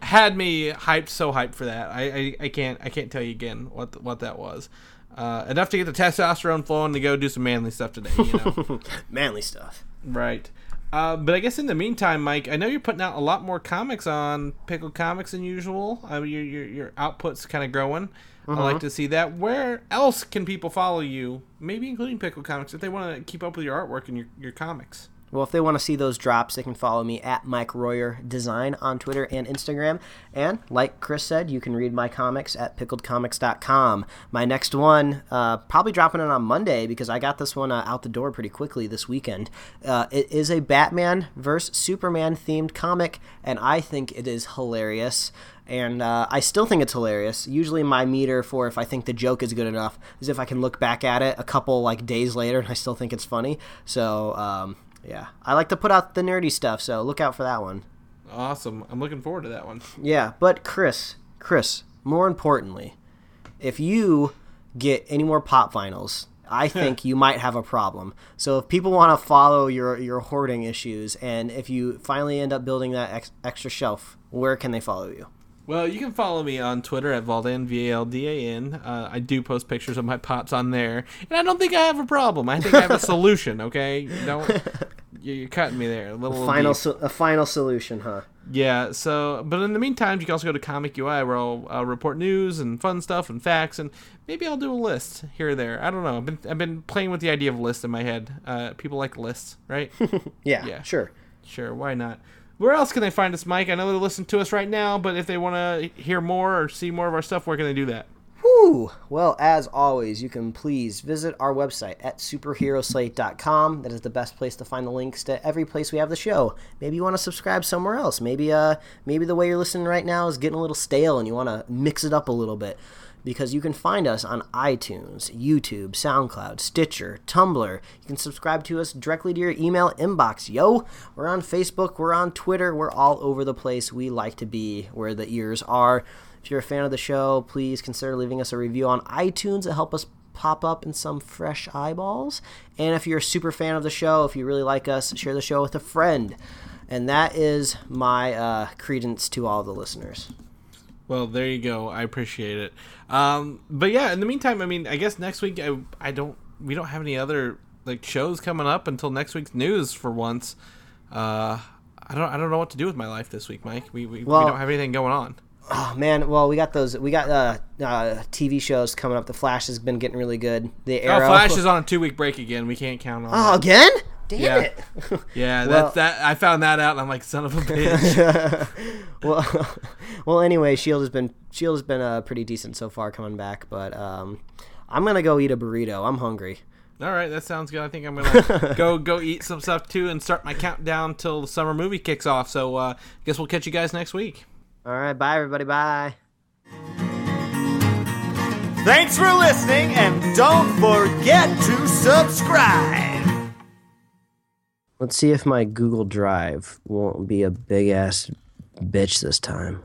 [0.00, 1.90] Had me hyped, so hyped for that.
[1.90, 4.68] I, I, I can't I can't tell you again what what that was.
[5.16, 8.10] Uh, enough to get the testosterone flowing to go do some manly stuff today.
[8.18, 8.80] You know.
[9.10, 9.82] Manly stuff.
[10.04, 10.50] Right.
[10.96, 13.44] Uh, but I guess in the meantime, Mike, I know you're putting out a lot
[13.44, 16.00] more comics on Pickled Comics than usual.
[16.02, 18.08] I mean, your, your, your output's kind of growing.
[18.48, 19.36] I like to see that.
[19.36, 23.42] Where else can people follow you, maybe including Pickled Comics, if they want to keep
[23.42, 25.10] up with your artwork and your, your comics?
[25.36, 28.18] Well, if they want to see those drops, they can follow me at Mike Royer
[28.26, 30.00] Design on Twitter and Instagram.
[30.32, 34.06] And like Chris said, you can read my comics at pickledcomics.com.
[34.30, 37.84] My next one, uh, probably dropping it on Monday because I got this one uh,
[37.84, 39.50] out the door pretty quickly this weekend.
[39.84, 45.32] Uh, it is a Batman versus Superman themed comic, and I think it is hilarious.
[45.66, 47.46] And uh, I still think it's hilarious.
[47.46, 50.46] Usually, my meter for if I think the joke is good enough is if I
[50.46, 53.24] can look back at it a couple like days later and I still think it's
[53.26, 53.58] funny.
[53.84, 54.76] So, um,
[55.06, 57.82] yeah, I like to put out the nerdy stuff, so look out for that one.
[58.30, 58.84] Awesome.
[58.90, 59.80] I'm looking forward to that one.
[60.00, 62.94] Yeah, but Chris, Chris, more importantly,
[63.60, 64.32] if you
[64.76, 68.14] get any more pop vinyls, I think you might have a problem.
[68.36, 72.52] So if people want to follow your your hoarding issues, and if you finally end
[72.52, 75.28] up building that ex- extra shelf, where can they follow you?
[75.66, 78.74] Well, you can follow me on Twitter at Valdan, V A L D A N.
[78.74, 81.80] Uh, I do post pictures of my pops on there, and I don't think I
[81.82, 82.48] have a problem.
[82.48, 83.60] I think I have a solution.
[83.60, 84.48] Okay, you don't
[85.20, 86.46] you- you're cutting me there a little.
[86.46, 88.20] Final, so- a final solution, huh?
[88.48, 88.92] Yeah.
[88.92, 91.84] So, but in the meantime, you can also go to Comic UI where I'll, I'll
[91.84, 93.90] report news and fun stuff and facts, and
[94.28, 95.82] maybe I'll do a list here or there.
[95.82, 96.18] I don't know.
[96.18, 98.34] I've been I've been playing with the idea of lists in my head.
[98.46, 99.90] Uh, people like lists, right?
[100.44, 100.82] Yeah, Yeah.
[100.82, 101.10] sure.
[101.44, 102.20] Sure, why not?
[102.58, 103.68] Where else can they find us, Mike?
[103.68, 106.62] I know they're listening to us right now, but if they want to hear more
[106.62, 108.06] or see more of our stuff, where can they do that?
[108.40, 108.90] Whew.
[109.10, 113.82] Well, as always, you can please visit our website at superheroslate.com.
[113.82, 116.16] That is the best place to find the links to every place we have the
[116.16, 116.54] show.
[116.80, 118.20] Maybe you want to subscribe somewhere else.
[118.20, 121.26] Maybe uh maybe the way you're listening right now is getting a little stale and
[121.26, 122.78] you want to mix it up a little bit.
[123.26, 127.72] Because you can find us on iTunes, YouTube, SoundCloud, Stitcher, Tumblr.
[127.72, 130.48] You can subscribe to us directly to your email inbox.
[130.48, 133.92] Yo, we're on Facebook, we're on Twitter, we're all over the place.
[133.92, 136.04] We like to be where the ears are.
[136.40, 139.64] If you're a fan of the show, please consider leaving us a review on iTunes
[139.64, 142.40] to help us pop up in some fresh eyeballs.
[142.78, 145.34] And if you're a super fan of the show, if you really like us, share
[145.34, 146.36] the show with a friend.
[146.88, 150.32] And that is my uh, credence to all the listeners.
[151.08, 151.88] Well, there you go.
[151.88, 152.72] I appreciate it.
[153.08, 156.36] Um, but yeah, in the meantime, I mean, I guess next week I, I don't
[156.60, 160.56] we don't have any other like shows coming up until next week's news for once.
[161.12, 161.58] Uh,
[162.08, 163.84] I don't I don't know what to do with my life this week, Mike.
[163.92, 165.36] We we, Well- we don't have anything going on.
[165.68, 169.26] Oh man, well we got those we got uh, uh, TV shows coming up.
[169.26, 170.70] The Flash has been getting really good.
[170.84, 171.26] The Oh, Arrow.
[171.26, 172.68] Flash is on a two week break again.
[172.68, 173.32] We can't count on.
[173.34, 173.56] Oh, it.
[173.56, 173.90] again?
[174.28, 174.56] Damn Yeah.
[174.60, 174.78] it.
[175.34, 176.24] Yeah, well- that's that.
[176.24, 179.02] I found that out, and I'm like, son of a bitch.
[179.22, 179.76] well,
[180.24, 180.40] well.
[180.40, 183.96] Anyway, Shield has been Shield has been uh, pretty decent so far coming back, but
[183.96, 184.40] um,
[184.88, 186.06] I'm gonna go eat a burrito.
[186.08, 186.60] I'm hungry.
[187.00, 187.82] All right, that sounds good.
[187.82, 191.42] I think I'm gonna go go eat some stuff too, and start my countdown till
[191.42, 192.48] the summer movie kicks off.
[192.48, 192.94] So, uh,
[193.26, 194.44] guess we'll catch you guys next week.
[194.86, 195.64] All right, bye everybody.
[195.64, 196.14] Bye.
[198.84, 203.15] Thanks for listening, and don't forget to subscribe.
[204.98, 208.30] Let's see if my Google Drive won't be a big ass
[208.80, 209.82] bitch this time.